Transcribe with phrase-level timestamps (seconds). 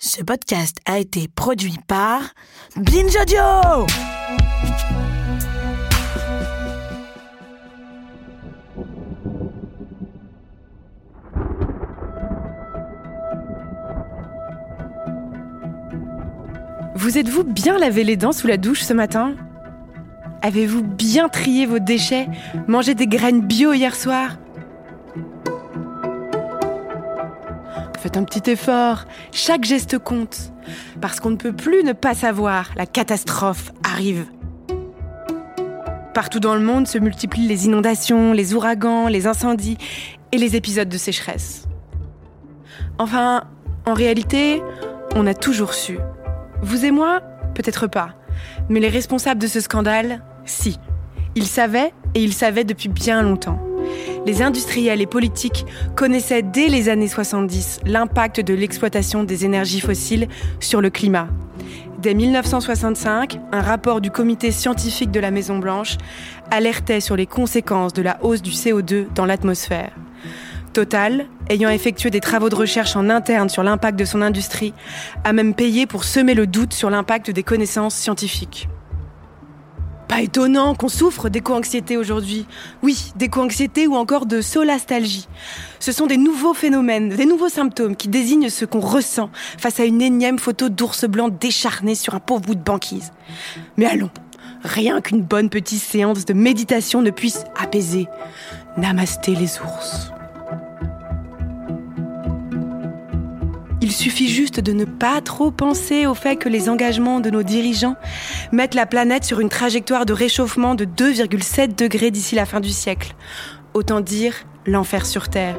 [0.00, 2.20] Ce podcast a été produit par
[2.76, 3.84] Binge Audio.
[16.94, 19.34] Vous êtes-vous bien lavé les dents sous la douche ce matin?
[20.42, 22.28] Avez-vous bien trié vos déchets?
[22.68, 24.36] Mangé des graines bio hier soir?
[28.00, 30.52] Faites un petit effort, chaque geste compte.
[31.00, 34.26] Parce qu'on ne peut plus ne pas savoir, la catastrophe arrive.
[36.14, 39.78] Partout dans le monde se multiplient les inondations, les ouragans, les incendies
[40.30, 41.66] et les épisodes de sécheresse.
[42.98, 43.44] Enfin,
[43.84, 44.62] en réalité,
[45.16, 45.98] on a toujours su.
[46.62, 47.20] Vous et moi,
[47.54, 48.14] peut-être pas.
[48.68, 50.78] Mais les responsables de ce scandale, si.
[51.34, 53.67] Ils savaient, et ils savaient depuis bien longtemps.
[54.26, 55.64] Les industriels et politiques
[55.96, 60.28] connaissaient dès les années 70 l'impact de l'exploitation des énergies fossiles
[60.60, 61.28] sur le climat.
[61.98, 65.96] Dès 1965, un rapport du comité scientifique de la Maison-Blanche
[66.50, 69.90] alertait sur les conséquences de la hausse du CO2 dans l'atmosphère.
[70.72, 74.74] Total, ayant effectué des travaux de recherche en interne sur l'impact de son industrie,
[75.24, 78.68] a même payé pour semer le doute sur l'impact des connaissances scientifiques.
[80.08, 82.46] Pas étonnant qu'on souffre d'éco-anxiété aujourd'hui.
[82.82, 85.28] Oui, d'éco-anxiété ou encore de solastalgie.
[85.80, 89.84] Ce sont des nouveaux phénomènes, des nouveaux symptômes qui désignent ce qu'on ressent face à
[89.84, 93.12] une énième photo d'ours blanc décharné sur un pauvre bout de banquise.
[93.76, 94.10] Mais allons,
[94.64, 98.06] rien qu'une bonne petite séance de méditation ne puisse apaiser.
[98.78, 100.10] Namasté les ours.
[103.98, 107.96] Suffit juste de ne pas trop penser au fait que les engagements de nos dirigeants
[108.52, 112.70] mettent la planète sur une trajectoire de réchauffement de 2,7 degrés d'ici la fin du
[112.70, 113.16] siècle.
[113.74, 114.34] Autant dire
[114.66, 115.56] l'enfer sur Terre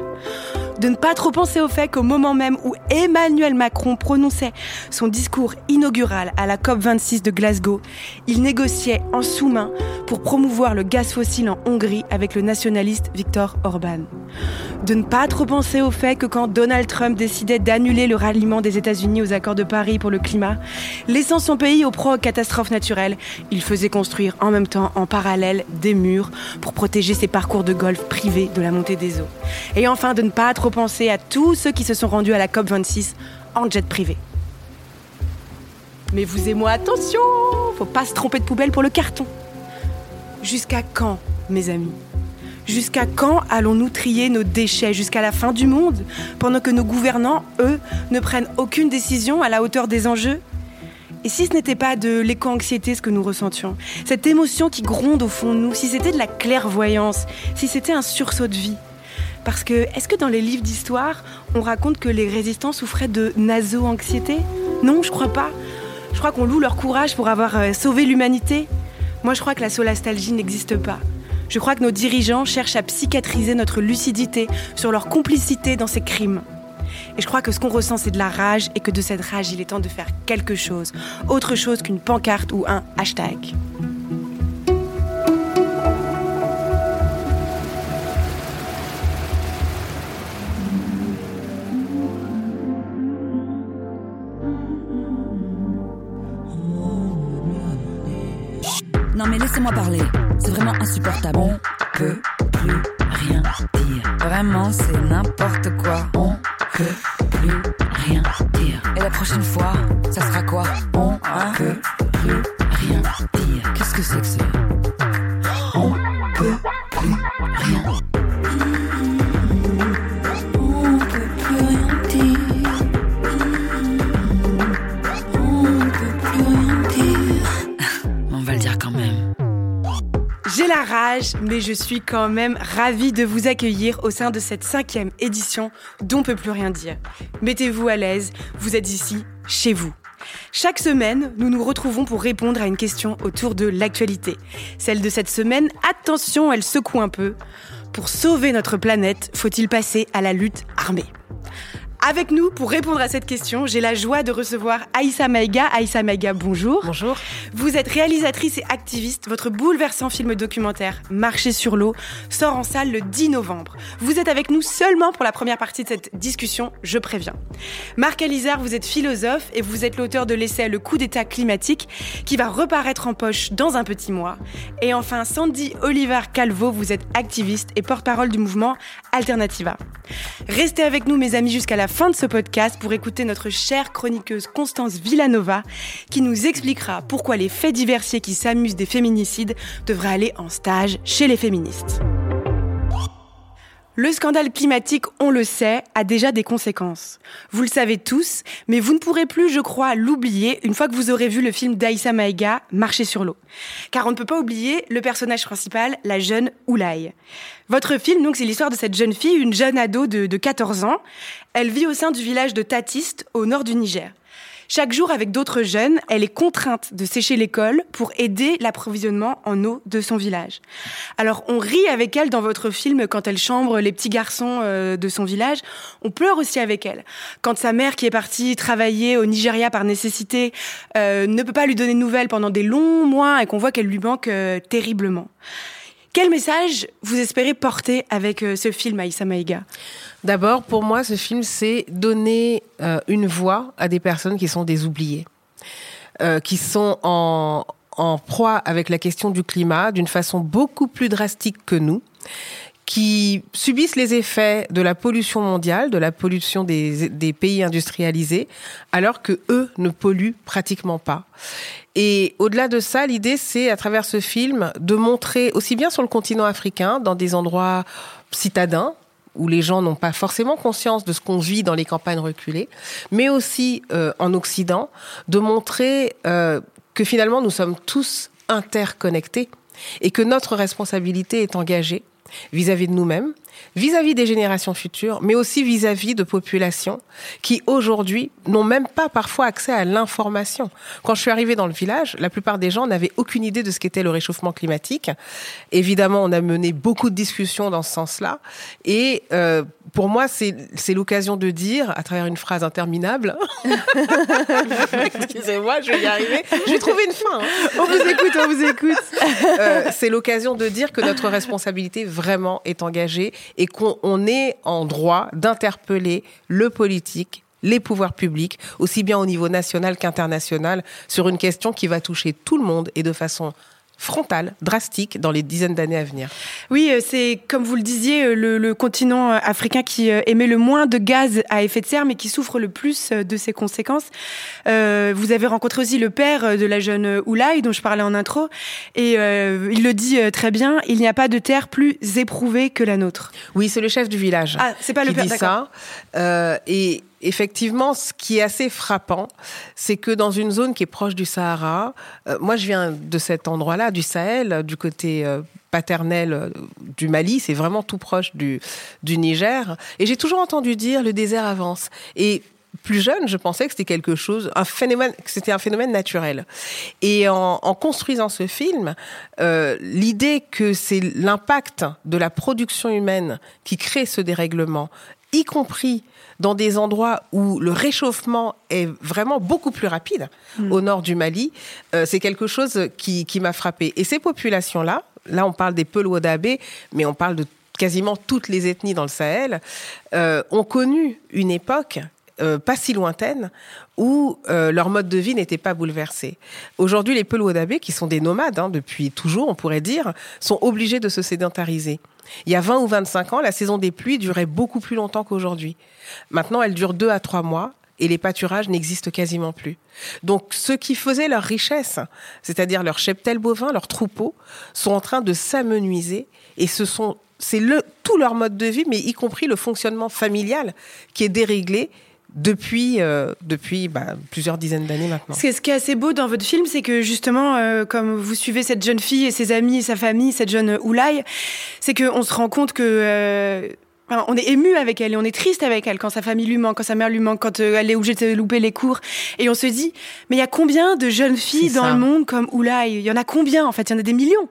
[0.80, 4.52] de ne pas trop penser au fait qu'au moment même où Emmanuel Macron prononçait
[4.90, 7.80] son discours inaugural à la COP26 de Glasgow,
[8.26, 9.70] il négociait en sous-main
[10.06, 14.00] pour promouvoir le gaz fossile en Hongrie avec le nationaliste Viktor Orban.
[14.86, 18.62] De ne pas trop penser au fait que quand Donald Trump décidait d'annuler le ralliement
[18.62, 20.56] des États-Unis aux accords de Paris pour le climat,
[21.06, 23.18] laissant son pays aux pro-catastrophes naturelles,
[23.50, 26.30] il faisait construire en même temps en parallèle des murs
[26.62, 29.28] pour protéger ses parcours de golf privés de la montée des eaux.
[29.76, 32.38] Et enfin de ne pas trop penser à tous ceux qui se sont rendus à
[32.38, 33.14] la COP26
[33.54, 34.16] en jet privé.
[36.12, 37.20] Mais vous et moi, attention
[37.76, 39.26] Faut pas se tromper de poubelle pour le carton.
[40.42, 41.92] Jusqu'à quand, mes amis?
[42.66, 46.04] Jusqu'à quand allons-nous trier nos déchets Jusqu'à la fin du monde
[46.38, 47.78] Pendant que nos gouvernants, eux,
[48.10, 50.40] ne prennent aucune décision à la hauteur des enjeux?
[51.22, 55.22] Et si ce n'était pas de l'éco-anxiété ce que nous ressentions Cette émotion qui gronde
[55.22, 58.76] au fond de nous Si c'était de la clairvoyance Si c'était un sursaut de vie
[59.44, 61.24] parce que, est-ce que dans les livres d'histoire,
[61.54, 64.38] on raconte que les résistants souffraient de naso-anxiété?
[64.82, 65.50] Non, je crois pas.
[66.12, 68.68] Je crois qu'on loue leur courage pour avoir euh, sauvé l'humanité.
[69.22, 70.98] Moi, je crois que la solastalgie n'existe pas.
[71.48, 74.46] Je crois que nos dirigeants cherchent à psychiatriser notre lucidité
[74.76, 76.42] sur leur complicité dans ces crimes.
[77.18, 79.20] Et je crois que ce qu'on ressent, c'est de la rage et que de cette
[79.20, 80.92] rage, il est temps de faire quelque chose.
[81.28, 83.54] Autre chose qu'une pancarte ou un hashtag.
[99.20, 100.00] Non mais laissez-moi parler.
[100.38, 101.38] C'est vraiment insupportable.
[101.38, 101.60] On
[101.92, 102.16] peut
[102.52, 103.42] plus rien
[103.74, 104.16] dire.
[104.18, 106.06] Vraiment, c'est n'importe quoi.
[106.16, 106.34] On
[106.72, 107.62] peut plus
[108.06, 108.22] rien
[108.54, 108.80] dire.
[108.96, 109.74] Et la prochaine fois,
[110.10, 110.62] ça sera quoi?
[131.50, 135.72] Mais je suis quand même ravie de vous accueillir au sein de cette cinquième édition
[136.00, 136.96] d'On peut plus rien dire.
[137.42, 138.30] Mettez-vous à l'aise,
[138.60, 139.92] vous êtes ici, chez vous.
[140.52, 144.36] Chaque semaine, nous nous retrouvons pour répondre à une question autour de l'actualité.
[144.78, 147.34] Celle de cette semaine, attention, elle secoue un peu.
[147.92, 151.06] Pour sauver notre planète, faut-il passer à la lutte armée?
[152.06, 155.66] Avec nous, pour répondre à cette question, j'ai la joie de recevoir Aïssa Maïga.
[155.66, 156.82] Aïssa Maïga, bonjour.
[156.86, 157.16] Bonjour.
[157.52, 159.28] Vous êtes réalisatrice et activiste.
[159.28, 161.94] Votre bouleversant film documentaire Marcher sur l'eau
[162.30, 163.76] sort en salle le 10 novembre.
[163.98, 167.34] Vous êtes avec nous seulement pour la première partie de cette discussion, je préviens.
[167.98, 171.88] Marc Alizard, vous êtes philosophe et vous êtes l'auteur de l'essai Le coup d'état climatique
[172.24, 174.38] qui va reparaître en poche dans un petit mois.
[174.80, 178.76] Et enfin, Sandy Oliver Calvo, vous êtes activiste et porte-parole du mouvement
[179.12, 179.76] Alternativa.
[180.48, 183.92] Restez avec nous, mes amis, jusqu'à la fin de ce podcast pour écouter notre chère
[183.92, 185.62] chroniqueuse Constance Villanova
[186.10, 189.56] qui nous expliquera pourquoi les faits diversiers qui s'amusent des féminicides
[189.86, 192.00] devraient aller en stage chez les féministes.
[194.02, 197.18] Le scandale climatique, on le sait, a déjà des conséquences.
[197.50, 200.94] Vous le savez tous, mais vous ne pourrez plus, je crois, l'oublier une fois que
[200.94, 203.36] vous aurez vu le film d'Aïssa Maïga, Marcher sur l'eau.
[203.90, 207.12] Car on ne peut pas oublier le personnage principal, la jeune Oulaye.
[207.68, 210.84] Votre film, donc, c'est l'histoire de cette jeune fille, une jeune ado de, de 14
[210.84, 211.02] ans.
[211.52, 214.14] Elle vit au sein du village de Tatiste, au nord du Niger.
[214.72, 219.64] Chaque jour, avec d'autres jeunes, elle est contrainte de sécher l'école pour aider l'approvisionnement en
[219.64, 220.60] eau de son village.
[221.18, 224.96] Alors, on rit avec elle dans votre film quand elle chambre les petits garçons euh,
[224.96, 225.58] de son village.
[226.02, 227.04] On pleure aussi avec elle.
[227.42, 230.52] Quand sa mère, qui est partie travailler au Nigeria par nécessité,
[230.96, 233.72] euh, ne peut pas lui donner de nouvelles pendant des longs mois et qu'on voit
[233.72, 235.26] qu'elle lui manque euh, terriblement.
[236.12, 239.62] Quel message vous espérez porter avec euh, ce film, Aïssa Maïga?
[240.24, 244.64] D'abord, pour moi, ce film, c'est donner euh, une voix à des personnes qui sont
[244.64, 245.24] des oubliées,
[246.20, 247.64] euh, qui sont en,
[247.96, 252.02] en proie avec la question du climat d'une façon beaucoup plus drastique que nous
[252.90, 258.48] qui subissent les effets de la pollution mondiale, de la pollution des, des, pays industrialisés,
[258.90, 261.22] alors que eux ne polluent pratiquement pas.
[261.94, 266.02] Et au-delà de ça, l'idée, c'est à travers ce film de montrer aussi bien sur
[266.02, 267.84] le continent africain, dans des endroits
[268.32, 268.94] citadins,
[269.36, 272.68] où les gens n'ont pas forcément conscience de ce qu'on vit dans les campagnes reculées,
[273.12, 274.90] mais aussi euh, en Occident,
[275.28, 276.60] de montrer euh,
[276.94, 279.48] que finalement nous sommes tous interconnectés
[280.00, 282.02] et que notre responsabilité est engagée
[282.52, 283.34] vis-à-vis de nous-mêmes,
[283.76, 287.00] vis-à-vis des générations futures, mais aussi vis-à-vis de populations
[287.42, 290.70] qui aujourd'hui n'ont même pas parfois accès à l'information.
[291.02, 293.70] Quand je suis arrivée dans le village, la plupart des gens n'avaient aucune idée de
[293.70, 295.10] ce qu'était le réchauffement climatique.
[295.72, 298.40] Évidemment, on a mené beaucoup de discussions dans ce sens-là.
[298.84, 303.36] Et euh, pour moi, c'est l'occasion de dire, à travers une phrase interminable,
[305.14, 307.40] excusez-moi, je vais y arriver, je vais trouver une fin.
[307.40, 307.68] Hein.
[307.78, 309.02] On vous écoute, on vous écoute.
[309.58, 314.84] Euh, c'est l'occasion de dire que notre responsabilité vraiment est engagée et qu'on est en
[314.84, 321.38] droit d'interpeller le politique, les pouvoirs publics, aussi bien au niveau national qu'international, sur une
[321.38, 323.52] question qui va toucher tout le monde et de façon
[324.00, 326.30] frontale, drastique dans les dizaines d'années à venir.
[326.70, 330.46] Oui, euh, c'est comme vous le disiez, euh, le, le, continent euh, africain qui émet
[330.46, 333.52] le moins de gaz à effet de serre, mais qui souffre le plus de ses
[333.52, 334.06] conséquences.
[334.66, 338.14] Euh, vous avez rencontré aussi le père de la jeune Oulaï, dont je parlais en
[338.14, 338.48] intro,
[338.94, 342.70] et euh, il le dit très bien, il n'y a pas de terre plus éprouvée
[342.70, 343.32] que la nôtre.
[343.54, 344.56] Oui, c'est le chef du village.
[344.58, 345.68] Ah, c'est pas qui le père, dit ça.
[346.16, 349.28] Euh, et effectivement, ce qui est assez frappant,
[349.74, 351.94] c'est que dans une zone qui est proche du Sahara,
[352.28, 356.48] euh, moi je viens de cet endroit-là, du Sahel, du côté euh, paternel euh,
[356.96, 358.60] du Mali, c'est vraiment tout proche du,
[359.04, 361.90] Niger, et j'ai toujours entendu dire le désert avance.
[362.16, 362.42] Et
[362.82, 366.46] plus jeune, je pensais que c'était quelque chose, un phénomène, que c'était un phénomène naturel.
[367.02, 368.94] Et en, construisant ce film,
[369.38, 374.88] l'idée que c'est l'impact de la production humaine qui crée ce dérèglement,
[375.32, 376.02] y compris
[376.38, 380.28] dans des endroits où le réchauffement est vraiment beaucoup plus rapide,
[380.58, 380.72] mmh.
[380.72, 381.52] au nord du Mali,
[381.94, 383.92] euh, c'est quelque chose qui, qui m'a frappé.
[383.96, 386.58] Et ces populations-là, là on parle des Peul-Wodabé,
[386.92, 387.44] mais on parle de
[387.78, 389.60] quasiment toutes les ethnies dans le Sahel,
[390.12, 392.00] euh, ont connu une époque
[392.40, 393.50] euh, pas si lointaine
[393.98, 396.38] où euh, leur mode de vie n'était pas bouleversé.
[396.78, 401.00] Aujourd'hui, les Peul-Wodabé, qui sont des nomades hein, depuis toujours, on pourrait dire, sont obligés
[401.00, 402.00] de se sédentariser.
[402.46, 405.24] Il y a 20 ou 25 ans, la saison des pluies durait beaucoup plus longtemps
[405.24, 405.76] qu'aujourd'hui.
[406.30, 409.76] Maintenant, elle dure deux à trois mois et les pâturages n'existent quasiment plus.
[410.22, 412.00] Donc, ceux qui faisaient leur richesse,
[412.42, 414.34] c'est-à-dire leur cheptel bovin, leurs troupeaux,
[414.72, 418.84] sont en train de s'amenuiser et ce sont c'est le tout leur mode de vie,
[418.86, 420.74] mais y compris le fonctionnement familial
[421.14, 421.90] qui est déréglé
[422.34, 425.34] depuis, euh, depuis bah, plusieurs dizaines d'années maintenant.
[425.34, 428.62] Ce qui est assez beau dans votre film, c'est que justement, euh, comme vous suivez
[428.62, 431.24] cette jeune fille et ses amis et sa famille, cette jeune Oulaï,
[431.80, 432.82] c'est qu'on se rend compte que...
[432.82, 433.68] Euh,
[434.10, 436.58] on est ému avec elle et on est triste avec elle quand sa famille lui
[436.58, 439.00] manque, quand sa mère lui manque, quand euh, elle est obligée de louper les cours.
[439.38, 439.92] Et on se dit,
[440.28, 443.10] mais il y a combien de jeunes filles dans le monde comme Oulaï Il y
[443.10, 443.88] en a combien en fait?
[443.90, 444.48] Il y en a des millions,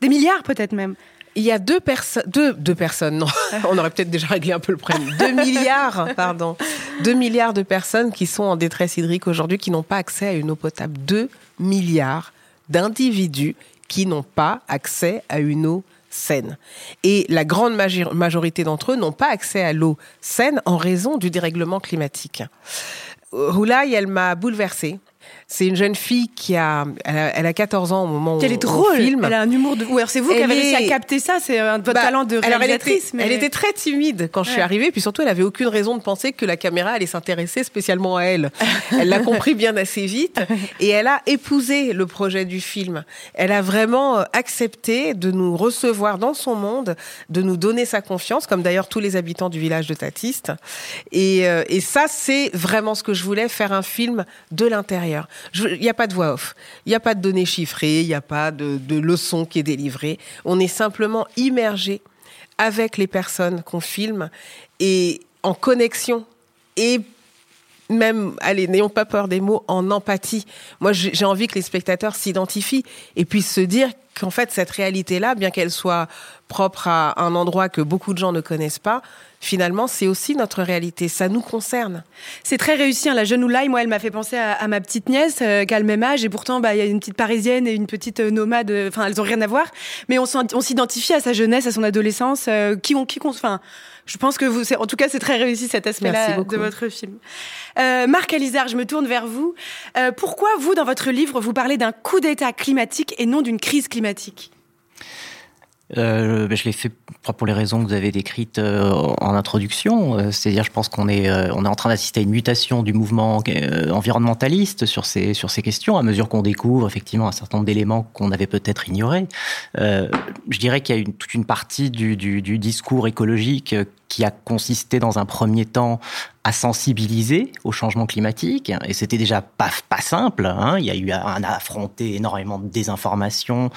[0.00, 0.94] des milliards peut-être même.
[1.36, 3.26] Il y a deux personnes, deux, deux personnes, non,
[3.68, 5.08] on aurait peut-être déjà réglé un peu le problème.
[5.18, 6.56] Deux milliards, pardon,
[7.04, 10.32] deux milliards de personnes qui sont en détresse hydrique aujourd'hui, qui n'ont pas accès à
[10.32, 10.94] une eau potable.
[10.98, 12.32] Deux milliards
[12.68, 13.54] d'individus
[13.88, 16.58] qui n'ont pas accès à une eau saine.
[17.04, 21.30] Et la grande majorité d'entre eux n'ont pas accès à l'eau saine en raison du
[21.30, 22.42] dérèglement climatique.
[23.32, 24.98] Houlaï, elle m'a bouleversée
[25.52, 28.40] C'est une jeune fille qui a elle, a, elle a 14 ans au moment où
[28.40, 29.00] Elle est drôle.
[29.00, 29.84] Elle a un humour de.
[29.84, 31.38] Ou alors c'est vous qui avez réussi à capter ça.
[31.40, 33.14] C'est un votre Bah, talent de alors, elle était, réalisatrice.
[33.14, 33.24] mais...
[33.24, 36.02] elle était très timide quand je suis arrivée, puis surtout, elle avait aucune raison de
[36.02, 38.52] penser que la caméra allait s'intéresser spécialement à elle.
[38.92, 40.40] Elle l'a compris bien assez vite,
[40.78, 43.02] et elle a épousé le projet du film.
[43.34, 46.94] Elle a vraiment euh, accepté de nous recevoir dans son monde,
[47.28, 50.52] de nous donner sa confiance, comme d'ailleurs tous les habitants du village de Tatiste.
[51.10, 55.26] Et, euh, et ça, c'est vraiment ce que je voulais, faire un film de l'intérieur.
[55.54, 56.54] Il n'y a pas de voix off,
[56.86, 59.58] il n'y a pas de données chiffrées, il n'y a pas de, de leçon qui
[59.58, 60.18] est délivrée.
[60.44, 62.00] On est simplement immergé
[62.58, 64.30] avec les personnes qu'on filme
[64.78, 66.26] et en connexion
[66.76, 67.00] et
[67.90, 70.46] même, allez, n'ayons pas peur des mots, en empathie.
[70.80, 72.84] Moi, j'ai envie que les spectateurs s'identifient
[73.16, 76.06] et puissent se dire qu'en fait, cette réalité-là, bien qu'elle soit
[76.48, 79.02] propre à un endroit que beaucoup de gens ne connaissent pas,
[79.40, 81.08] finalement, c'est aussi notre réalité.
[81.08, 82.04] Ça nous concerne.
[82.42, 83.08] C'est très réussi.
[83.08, 83.14] hein.
[83.14, 85.78] La jeune Oulaï, moi, elle m'a fait penser à, ma petite nièce, euh, qui a
[85.78, 88.20] le même âge, et pourtant, bah, il y a une petite parisienne et une petite
[88.20, 88.70] euh, nomade.
[88.70, 89.66] euh, Enfin, elles ont rien à voir,
[90.08, 93.60] mais on, s'identifie à sa jeunesse, à son adolescence, euh, qui on, qui Enfin,
[94.06, 96.56] je pense que vous, en tout cas, c'est très réussi cet aspect-là beaucoup.
[96.56, 97.18] de votre film.
[97.78, 99.54] Euh, Marc Alizard, je me tourne vers vous.
[99.96, 103.60] Euh, pourquoi vous, dans votre livre, vous parlez d'un coup d'État climatique et non d'une
[103.60, 104.50] crise climatique?
[105.98, 106.92] Euh, ben, je l'ai fait
[107.36, 110.18] pour les raisons que vous avez décrites euh, en introduction.
[110.18, 112.92] Euh, C'est-à-dire, je pense qu'on est, on est en train d'assister à une mutation du
[112.92, 113.42] mouvement
[113.90, 118.04] environnementaliste sur ces, sur ces questions, à mesure qu'on découvre effectivement un certain nombre d'éléments
[118.12, 119.26] qu'on avait peut-être ignorés.
[119.76, 123.74] Je dirais qu'il y a une, toute une partie du, du, discours écologique
[124.08, 126.00] qui a consisté dans un premier temps
[126.42, 128.72] à sensibiliser au changement climatique.
[128.86, 130.46] Et c'était déjà pas, pas simple.
[130.46, 130.78] Hein.
[130.78, 133.70] Il y a eu à affronter énormément de désinformation,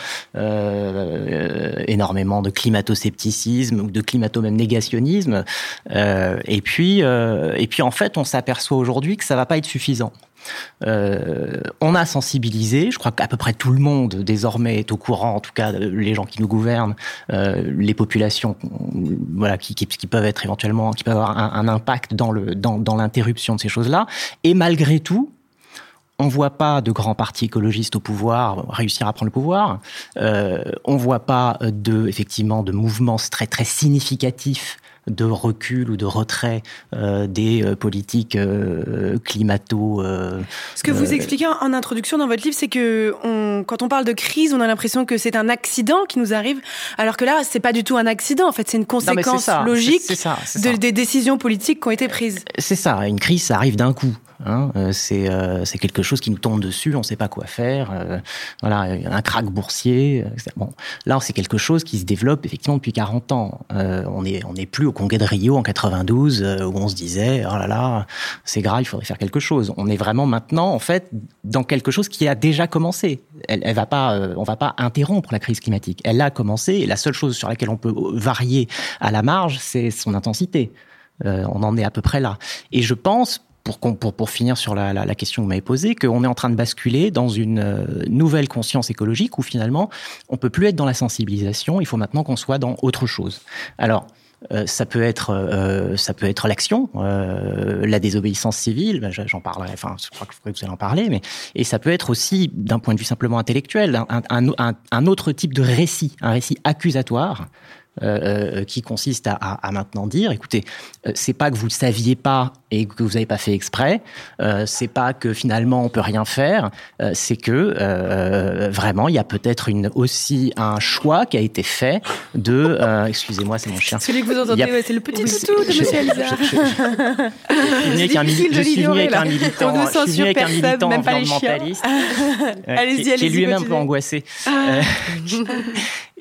[1.88, 5.44] énormément de climato-scepticisme ou de climato-même négationnisme.
[5.92, 9.58] Euh, et puis, euh, et puis en fait, on s'aperçoit aujourd'hui que ça va pas
[9.58, 10.14] être suffisant.
[10.86, 14.98] Euh, on a sensibilisé, je crois qu'à peu près tout le monde désormais est au
[14.98, 16.96] courant, en tout cas les gens qui nous gouvernent,
[17.30, 18.58] les populations,
[19.36, 22.56] voilà, qui, qui, qui peuvent être éventuellement, qui peuvent avoir un, un impact dans le
[22.56, 24.06] dans, dans l'interruption de ces choses-là.
[24.44, 25.32] Et malgré tout,
[26.20, 29.80] on voit pas de grands partis écologistes au pouvoir réussir à prendre le pouvoir.
[30.18, 34.78] Euh, on voit pas de effectivement de mouvements très très significatifs
[35.08, 36.64] de recul ou de retrait
[36.96, 40.02] euh, des euh, politiques euh, climato.
[40.02, 40.42] euh,
[40.76, 44.06] Ce que vous expliquez en, introduction dans votre livre, c'est que on, quand on parle
[44.06, 46.62] de crise, on a l'impression que c'est un accident qui nous arrive,
[46.98, 48.48] alors que là, c'est pas du tout un accident.
[48.48, 52.08] En fait, c'est une non, conséquence logique ça, de- des décisions politiques qui ont été
[52.08, 52.46] prises.
[52.58, 54.16] C'est ça, une crise, ça arrive d'un coup.
[54.46, 54.72] Hein.
[54.76, 57.46] Euh, c'est euh, c'est quelque chose qui nous tombe dessus, on ne sait pas quoi
[57.46, 57.92] faire.
[57.92, 58.20] euh,
[58.62, 60.24] voilà, un crack boursier.
[60.26, 60.52] euh, etc.
[60.56, 60.72] Bon,
[61.06, 63.62] là, c'est quelque chose qui se développe effectivement depuis 40 ans.
[63.74, 66.88] Euh, on n'est on est plus au congrès de Rio en 92 euh, où on
[66.88, 68.08] se disait oh là là,
[68.46, 69.74] c'est grave, il faudrait faire quelque chose.
[69.78, 71.10] On est vraiment maintenant en fait
[71.44, 73.22] dans quelque chose qui a déjà commencé.
[73.48, 76.02] Elle, elle va pas, on va pas interrompre la crise climatique.
[76.04, 78.68] Elle a commencé et la seule chose sur laquelle on peut varier
[79.00, 80.72] à la marge, c'est son intensité.
[81.26, 82.38] Euh, on en est à peu près là.
[82.72, 85.62] Et je pense, pour, pour, pour finir sur la, la, la question que vous m'avez
[85.62, 89.90] posée, qu'on est en train de basculer dans une euh, nouvelle conscience écologique où finalement,
[90.30, 93.42] on peut plus être dans la sensibilisation, il faut maintenant qu'on soit dans autre chose.
[93.78, 94.08] Alors,
[94.52, 99.00] euh, ça peut être, euh, ça peut être l'action, euh, la désobéissance civile.
[99.00, 99.72] ben, j'en parlerai.
[99.74, 101.22] Enfin, je crois que vous allez en parler, mais
[101.56, 105.32] et ça peut être aussi, d'un point de vue simplement intellectuel, un, un, un autre
[105.32, 107.48] type de récit, un récit accusatoire
[108.02, 110.64] euh, euh, qui consiste à, à, à, maintenant dire, écoutez,
[111.06, 114.02] euh, c'est pas que vous ne saviez pas et que vous n'avez pas fait exprès,
[114.42, 116.72] euh, c'est pas que finalement on peut rien faire,
[117.14, 122.02] c'est que vraiment il y a peut-être une aussi un choix qui a été fait
[122.34, 124.00] de, excusez-moi, c'est mon chien.
[124.00, 126.38] Celui que vous entendez, a- ouais, c'est le petit toutou de Monsieur Alizard.
[126.40, 126.58] Je suis
[127.92, 131.36] venu avec un militant, je suis venu avec un militant même pas les chiens.
[131.36, 131.86] environnementaliste,
[132.68, 134.24] Allez-y, qui, qui est lui-même un peu angoissé.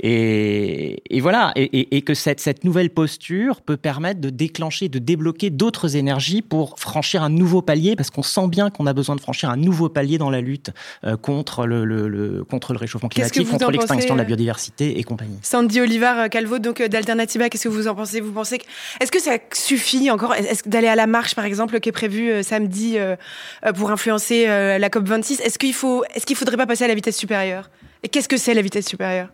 [0.05, 4.89] Et, et voilà, et, et- et que cette, cette nouvelle posture peut permettre de déclencher,
[4.89, 8.93] de débloquer d'autres énergies pour franchir un nouveau palier, parce qu'on sent bien qu'on a
[8.93, 10.71] besoin de franchir un nouveau palier dans la lutte
[11.05, 14.99] euh, contre le, le- le- contre le réchauffement climatique, contre l'extinction de la euh biodiversité
[14.99, 15.39] et compagnie.
[15.43, 18.21] Sandy Olivar euh, Calvo, donc d'Alternativa, qu'est-ce que vous en pensez?
[18.21, 18.65] Vous pensez que
[19.01, 20.35] est-ce que ça suffit encore?
[20.67, 23.15] D'aller à la marche, par exemple, qui est prévue euh, samedi euh,
[23.77, 26.95] pour influencer la COP 26 Est-ce qu'il faut, est-ce qu'il faudrait pas passer à la
[26.95, 27.71] vitesse supérieure?
[28.03, 29.29] Et qu'est-ce que c'est la vitesse supérieure?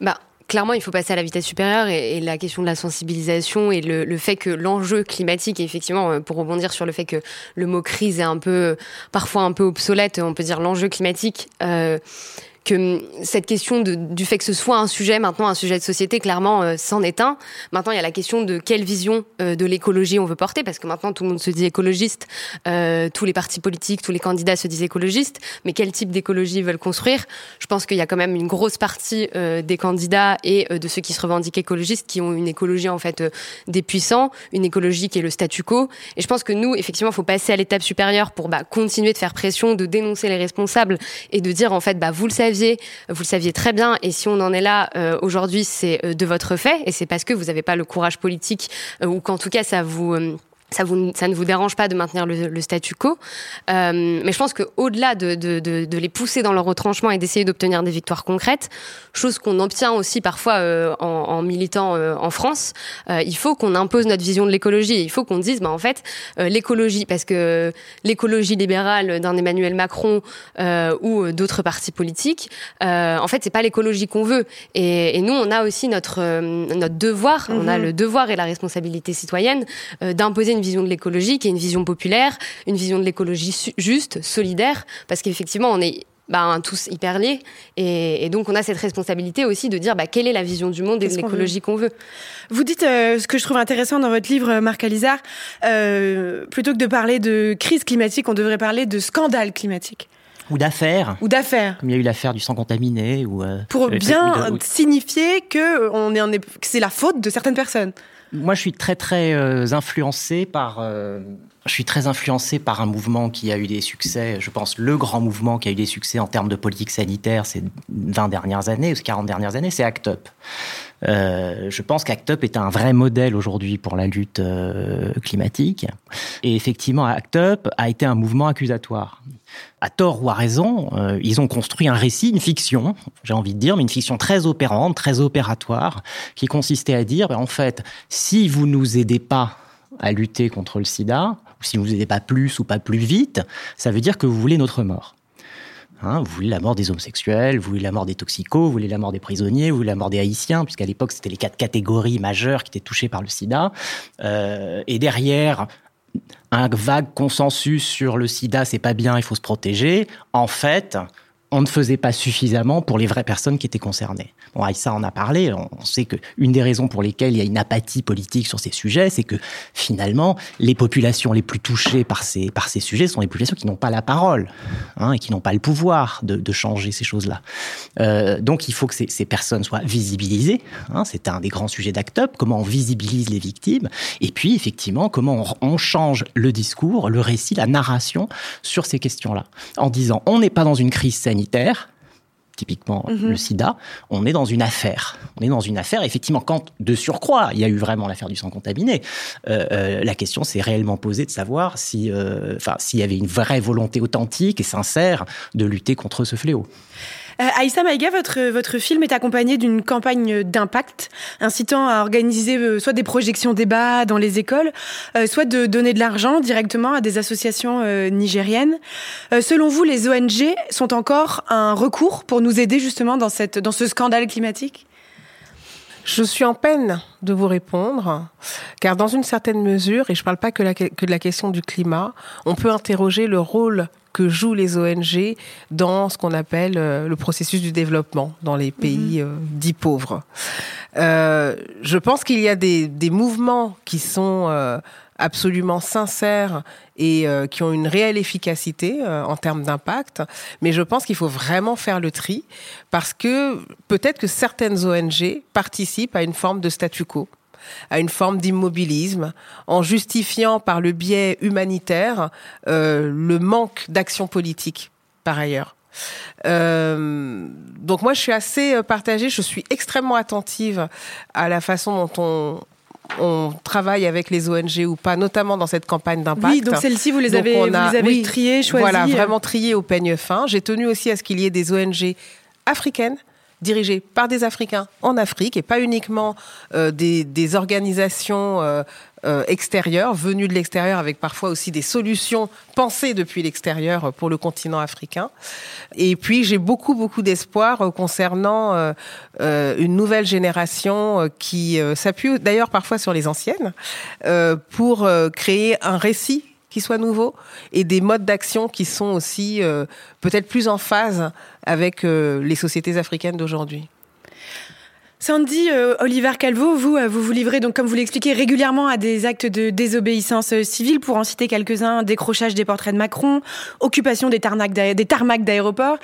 [0.00, 3.70] Bah, clairement, il faut passer à la vitesse supérieure et, la question de la sensibilisation
[3.72, 7.22] et le, fait que l'enjeu climatique, effectivement, euh, pour rebondir sur le fait que
[7.54, 8.76] le mot crise est un peu,
[9.12, 11.48] parfois un peu obsolète, on peut dire l'enjeu climatique.
[11.62, 11.98] euh,
[12.64, 15.82] que hum, cette question du fait que ce soit un sujet maintenant, un sujet de
[15.82, 17.36] société, clairement, euh, s'en est un.
[17.72, 20.62] Maintenant, il y a la question de quelle vision euh, de l'écologie on veut porter,
[20.62, 22.26] parce que maintenant tout le monde se dit écologiste,
[22.66, 26.62] euh, tous les partis politiques, tous les candidats se disent écologistes, mais quel type d'écologie
[26.62, 27.24] veulent construire?
[27.58, 31.00] Je pense qu'il y a quand même une grosse partie des candidats et de ceux
[31.00, 33.22] qui se revendiquent écologistes qui ont une écologie en fait
[33.66, 35.88] des puissants, une écologie qui est le statu quo.
[36.16, 39.12] Et je pense que nous, effectivement, il faut passer à l'étape supérieure pour bah, continuer
[39.12, 40.98] de faire pression, de dénoncer les responsables
[41.32, 42.32] et de dire en fait, bah, vous le
[43.08, 46.14] vous le saviez très bien, et si on en est là euh, aujourd'hui, c'est euh,
[46.14, 48.70] de votre fait, et c'est parce que vous n'avez pas le courage politique,
[49.02, 50.38] euh, ou qu'en tout cas ça vous
[50.72, 53.18] ça, vous, ça ne vous dérange pas de maintenir le, le statu quo.
[53.70, 57.18] Euh, mais je pense qu'au-delà de, de, de, de, les pousser dans leur retranchement et
[57.18, 58.68] d'essayer d'obtenir des victoires concrètes,
[59.12, 62.72] chose qu'on obtient aussi parfois euh, en, en, militant euh, en France,
[63.08, 65.02] il faut qu'on impose notre vision de l'écologie.
[65.02, 66.02] Il faut qu'on dise, bah, en fait,
[66.38, 67.72] l'écologie, parce que
[68.04, 70.22] l'écologie libérale d'un Emmanuel Macron
[71.00, 72.50] ou d'autres partis politiques,
[72.80, 74.44] en fait, c'est pas l'écologie qu'on veut.
[74.74, 77.84] Et, et, nous, on a aussi notre, notre devoir, on a mhm.
[77.84, 79.64] le devoir et la responsabilité citoyenne
[80.00, 83.72] d'imposer une une vision de l'écologie qui est une vision populaire, une vision de l'écologie
[83.78, 87.40] juste, solidaire, parce qu'effectivement, on est bah, tous hyper liés.
[87.76, 90.70] Et, et, donc, on a cette responsabilité aussi de dire bah, quelle est la vision
[90.70, 91.90] du monde et de l'écologie qu'on veut.
[92.50, 95.18] Vous dites euh, ce que je trouve intéressant dans votre livre, Marc Alizard,
[95.64, 100.08] euh, plutôt que de parler de crise climatique, on devrait parler de scandale climatique.
[100.50, 101.16] Ou d'affaires.
[101.20, 101.78] Ou d'affaires.
[101.78, 103.24] Comme il y a eu l'affaire du sang contaminé.
[103.24, 104.58] Ou, euh, Pour bien de...
[104.62, 107.92] signifier que, on est, que c'est la faute de certaines personnes.
[108.32, 110.78] Moi, je suis très très euh, influencé par.
[110.78, 111.20] Euh,
[111.66, 114.38] je suis très influencé par un mouvement qui a eu des succès.
[114.40, 117.44] Je pense le grand mouvement qui a eu des succès en termes de politique sanitaire
[117.44, 120.28] ces 20 dernières années ou ces 40 dernières années, c'est ACT UP.
[121.08, 125.86] Euh, je pense qu'ACT UP est un vrai modèle aujourd'hui pour la lutte euh, climatique.
[126.42, 129.22] Et effectivement, ACT UP a été un mouvement accusatoire.
[129.80, 132.94] À tort ou à raison, euh, ils ont construit un récit, une fiction,
[133.24, 136.02] j'ai envie de dire, mais une fiction très opérante, très opératoire,
[136.34, 139.56] qui consistait à dire, ben, en fait, si vous nous aidez pas
[139.98, 142.98] à lutter contre le sida, ou si vous nous aidez pas plus ou pas plus
[142.98, 143.40] vite,
[143.76, 145.14] ça veut dire que vous voulez notre mort.
[146.02, 148.88] Hein, vous voulez la mort des homosexuels, vous voulez la mort des toxicos, vous voulez
[148.88, 151.58] la mort des prisonniers, vous voulez la mort des haïtiens, puisqu'à l'époque c'était les quatre
[151.58, 153.72] catégories majeures qui étaient touchées par le sida.
[154.24, 155.66] Euh, et derrière,
[156.50, 160.08] un vague consensus sur le sida, c'est pas bien, il faut se protéger.
[160.32, 160.98] En fait,
[161.52, 164.32] on ne faisait pas suffisamment pour les vraies personnes qui étaient concernées.
[164.54, 165.52] Bon, Aïssa en a parlé.
[165.52, 168.60] On sait que une des raisons pour lesquelles il y a une apathie politique sur
[168.60, 169.36] ces sujets, c'est que
[169.74, 173.66] finalement, les populations les plus touchées par ces, par ces sujets sont les populations qui
[173.66, 174.48] n'ont pas la parole
[174.96, 177.42] hein, et qui n'ont pas le pouvoir de, changer ces choses-là.
[178.00, 180.60] Euh, donc, il faut que ces, personnes soient visibilisées.
[180.92, 183.88] Hein, c'est un des grands sujets d'ACT Comment on visibilise les victimes
[184.20, 188.28] et puis, effectivement, comment on, on change le discours, le récit, la narration
[188.62, 189.44] sur ces questions-là,
[189.76, 191.39] en disant on n'est pas dans une crise sanitaire
[192.60, 193.28] typiquement mm -hmm.
[193.28, 193.70] le sida,
[194.10, 195.04] on est dans une affaire.
[195.36, 198.28] On est dans une affaire, effectivement, quand de surcroît, il y a eu vraiment l'affaire
[198.28, 203.00] du sang contaminé, euh, euh, la question s'est réellement posée de savoir si, euh, s'il
[203.00, 205.20] y avait une vraie volonté authentique et sincère
[205.60, 206.62] de lutter contre ce fléau.
[207.40, 211.08] Euh, Aïssa Maïga, votre, votre film est accompagné d'une campagne d'impact
[211.40, 214.72] incitant à organiser euh, soit des projections débats dans les écoles,
[215.16, 218.78] euh, soit de donner de l'argent directement à des associations euh, nigériennes.
[219.40, 223.72] Selon vous, les ONG sont encore un recours pour nous aider justement dans, cette, dans
[223.72, 224.86] ce scandale climatique?
[226.04, 228.28] Je suis en peine de vous répondre,
[228.80, 231.62] car dans une certaine mesure, et je ne parle pas que de la question du
[231.62, 232.14] climat,
[232.46, 235.36] on peut interroger le rôle que jouent les ONG
[235.70, 239.26] dans ce qu'on appelle euh, le processus du développement dans les pays mmh.
[239.26, 240.22] euh, dits pauvres.
[240.96, 244.78] Euh, je pense qu'il y a des, des, mouvements qui sont euh,
[245.20, 246.62] absolument sincères
[246.96, 250.22] et euh, qui ont une réelle efficacité euh, en termes d'impact.
[250.62, 252.44] Mais je pense qu'il faut vraiment faire le tri
[252.90, 257.28] parce que peut-être que certaines ONG participent à une forme de statu quo
[257.90, 259.32] à une forme d'immobilisme,
[259.66, 262.30] en justifiant par le biais humanitaire
[262.68, 264.90] euh, le manque d'action politique,
[265.24, 265.76] par ailleurs.
[266.46, 267.46] Euh,
[267.78, 269.28] donc moi, je suis assez partagée.
[269.28, 270.88] Je suis extrêmement attentive
[271.34, 272.60] à la façon dont on
[273.18, 276.54] on travaille avec les ONG ou pas, notamment dans cette campagne d'impact.
[276.54, 278.82] Oui, donc celles-ci, vous les avez, a, vous les avez oui, triées, choisies.
[278.82, 280.46] Voilà, vraiment triées au peigne fin.
[280.46, 282.14] J'ai tenu aussi à ce qu'il y ait des ONG
[282.66, 283.16] africaines
[283.62, 286.34] dirigées par des Africains en Afrique et pas uniquement
[286.74, 288.82] euh, des, des, organisations euh,
[289.26, 294.38] euh, extérieures, venues de l'extérieur avec parfois aussi des solutions pensées depuis l'extérieur pour le
[294.38, 295.28] continent africain.
[295.94, 298.94] Et puis j'ai beaucoup beaucoup d'espoir concernant euh,
[299.42, 303.74] euh, une nouvelle génération qui s'appuie d'ailleurs parfois sur les anciennes
[304.70, 307.34] pour créer un récit qui soient nouveaux
[307.72, 309.84] et des modes d'action qui sont aussi euh,
[310.20, 311.32] peut-être plus en phase
[311.66, 313.88] avec euh, les sociétés africaines d'aujourd'hui.
[315.22, 319.44] Sandy euh, Oliver Calvo, vous, vous livrez donc, comme vous l'expliquez, régulièrement à des actes
[319.44, 320.98] de désobéissance civile.
[320.98, 323.42] Pour en citer quelques-uns, décrochage des portraits de Macron,
[323.80, 325.98] occupation des, tarmacs d'aéroports.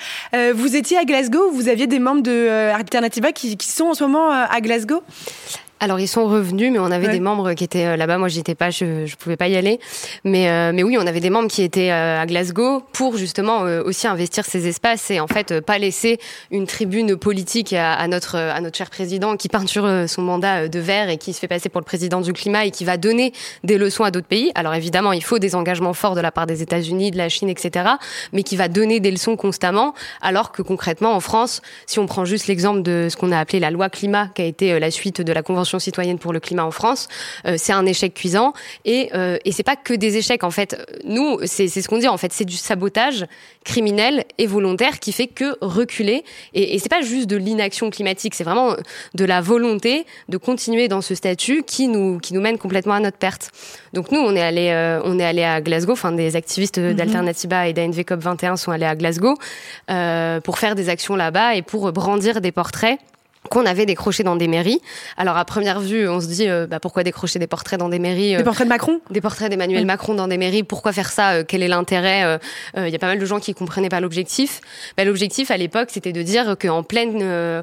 [0.53, 4.03] Vous étiez à Glasgow, vous aviez des membres de Alternativa qui, qui, sont en ce
[4.03, 5.01] moment à Glasgow?
[5.79, 7.13] Alors ils sont revenus, mais on avait Ouais.
[7.13, 8.17] des membres qui étaient euh, là-bas.
[8.17, 9.79] Moi, j'y étais pas, je, je pouvais pas y aller.
[10.23, 13.65] Mais euh, mais oui, on avait des membres qui étaient euh, à Glasgow pour justement
[13.65, 16.19] euh, aussi investir ces espaces et en fait euh, pas laisser
[16.51, 20.67] une tribune politique à, à notre euh, à notre cher président qui peinture son mandat
[20.67, 22.97] de vert et qui se fait passer pour le président du climat et qui va
[22.97, 23.31] donner
[23.63, 24.51] des leçons à d'autres pays.
[24.55, 27.49] Alors évidemment, il faut des engagements forts de la part des États-Unis, de la Chine,
[27.49, 27.85] etc.
[28.33, 32.25] Mais qui va donner des leçons constamment, alors que concrètement en France, si on prend
[32.25, 35.21] juste l'exemple de ce qu'on a appelé la loi climat, qui a été la suite
[35.21, 37.07] de la Convention citoyenne pour le climat en France,
[37.45, 38.53] euh, c'est un échec cuisant.
[38.85, 40.75] Et, euh, et c'est pas que des échecs en fait.
[41.03, 43.25] Nous, c'est ce qu'on dit en fait, c'est du sabotage
[43.63, 46.23] criminel et volontaire qui fait que reculer.
[46.53, 48.75] Et, et c'est pas juste de l'inaction climatique, c'est vraiment
[49.13, 52.99] de la volonté de continuer dans ce statut qui nous qui nous mène complètement à
[52.99, 53.51] notre perte.
[53.93, 55.93] Donc nous, on est allé euh, on est allé à Glasgow.
[55.93, 59.35] Enfin, des activistes d'Alternativa et d'ANV COP 21 sont allés à Glasgow
[59.89, 62.99] euh, pour faire des actions là-bas et pour brandir des portraits
[63.49, 64.81] qu'on avait décrochés dans des mairies.
[65.17, 67.99] Alors à première vue, on se dit euh, bah, pourquoi décrocher des portraits dans des
[67.99, 71.09] mairies euh, Des portraits de Macron des portraits d'Emmanuel Macron dans des mairies, pourquoi faire
[71.09, 72.37] ça euh, Quel est l'intérêt Euh,
[72.77, 74.61] euh, Il y a pas mal de gens qui comprenaient pas l'objectif.
[74.97, 77.61] Bah, l'objectif à l'époque, c'était de dire qu'en pleine euh,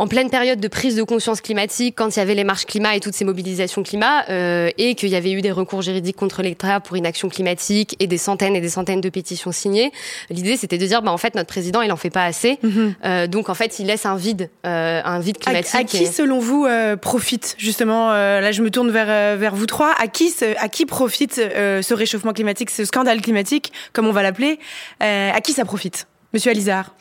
[0.00, 2.94] en pleine période de prise de conscience climatique, quand il y avait les marches climat
[2.94, 6.40] et toutes ces mobilisations climat, euh, et qu'il y avait eu des recours juridiques contre
[6.40, 9.90] l'État pour inaction climatique et des centaines et des centaines de pétitions signées,
[10.30, 12.58] l'idée c'était de dire, bah en fait notre président il en fait pas assez,
[13.04, 15.74] Euh, donc en fait il laisse un vide, euh, un vide climatique.
[15.74, 16.66] à qui, et- selon vous,
[17.02, 19.92] profite justement Là, je me tourne vers vers vous trois.
[19.98, 24.22] À qui ce- à qui profite ce réchauffement climatique, ce scandale climatique, comme on va
[24.22, 24.60] l'appeler
[25.00, 26.94] À qui ça profite, Monsieur Alizard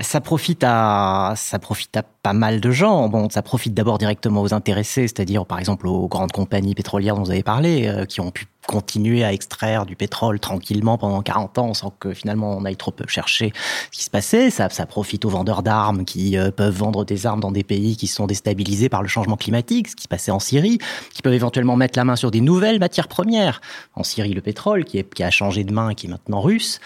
[0.00, 3.08] Ça profite à ça profite à pas mal de gens.
[3.08, 7.22] Bon, ça profite d'abord directement aux intéressés, c'est-à-dire par exemple aux grandes compagnies pétrolières dont
[7.22, 11.58] vous avez parlé, euh, qui ont pu continuer à extraire du pétrole tranquillement pendant 40
[11.58, 13.52] ans sans que finalement on aille trop chercher
[13.90, 14.50] ce qui se passait.
[14.50, 17.96] Ça, ça profite aux vendeurs d'armes qui euh, peuvent vendre des armes dans des pays
[17.96, 20.78] qui sont déstabilisés par le changement climatique, ce qui se passait en Syrie,
[21.12, 23.60] qui peuvent éventuellement mettre la main sur des nouvelles matières premières.
[23.94, 26.80] En Syrie, le pétrole qui, est, qui a changé de main qui est maintenant russe.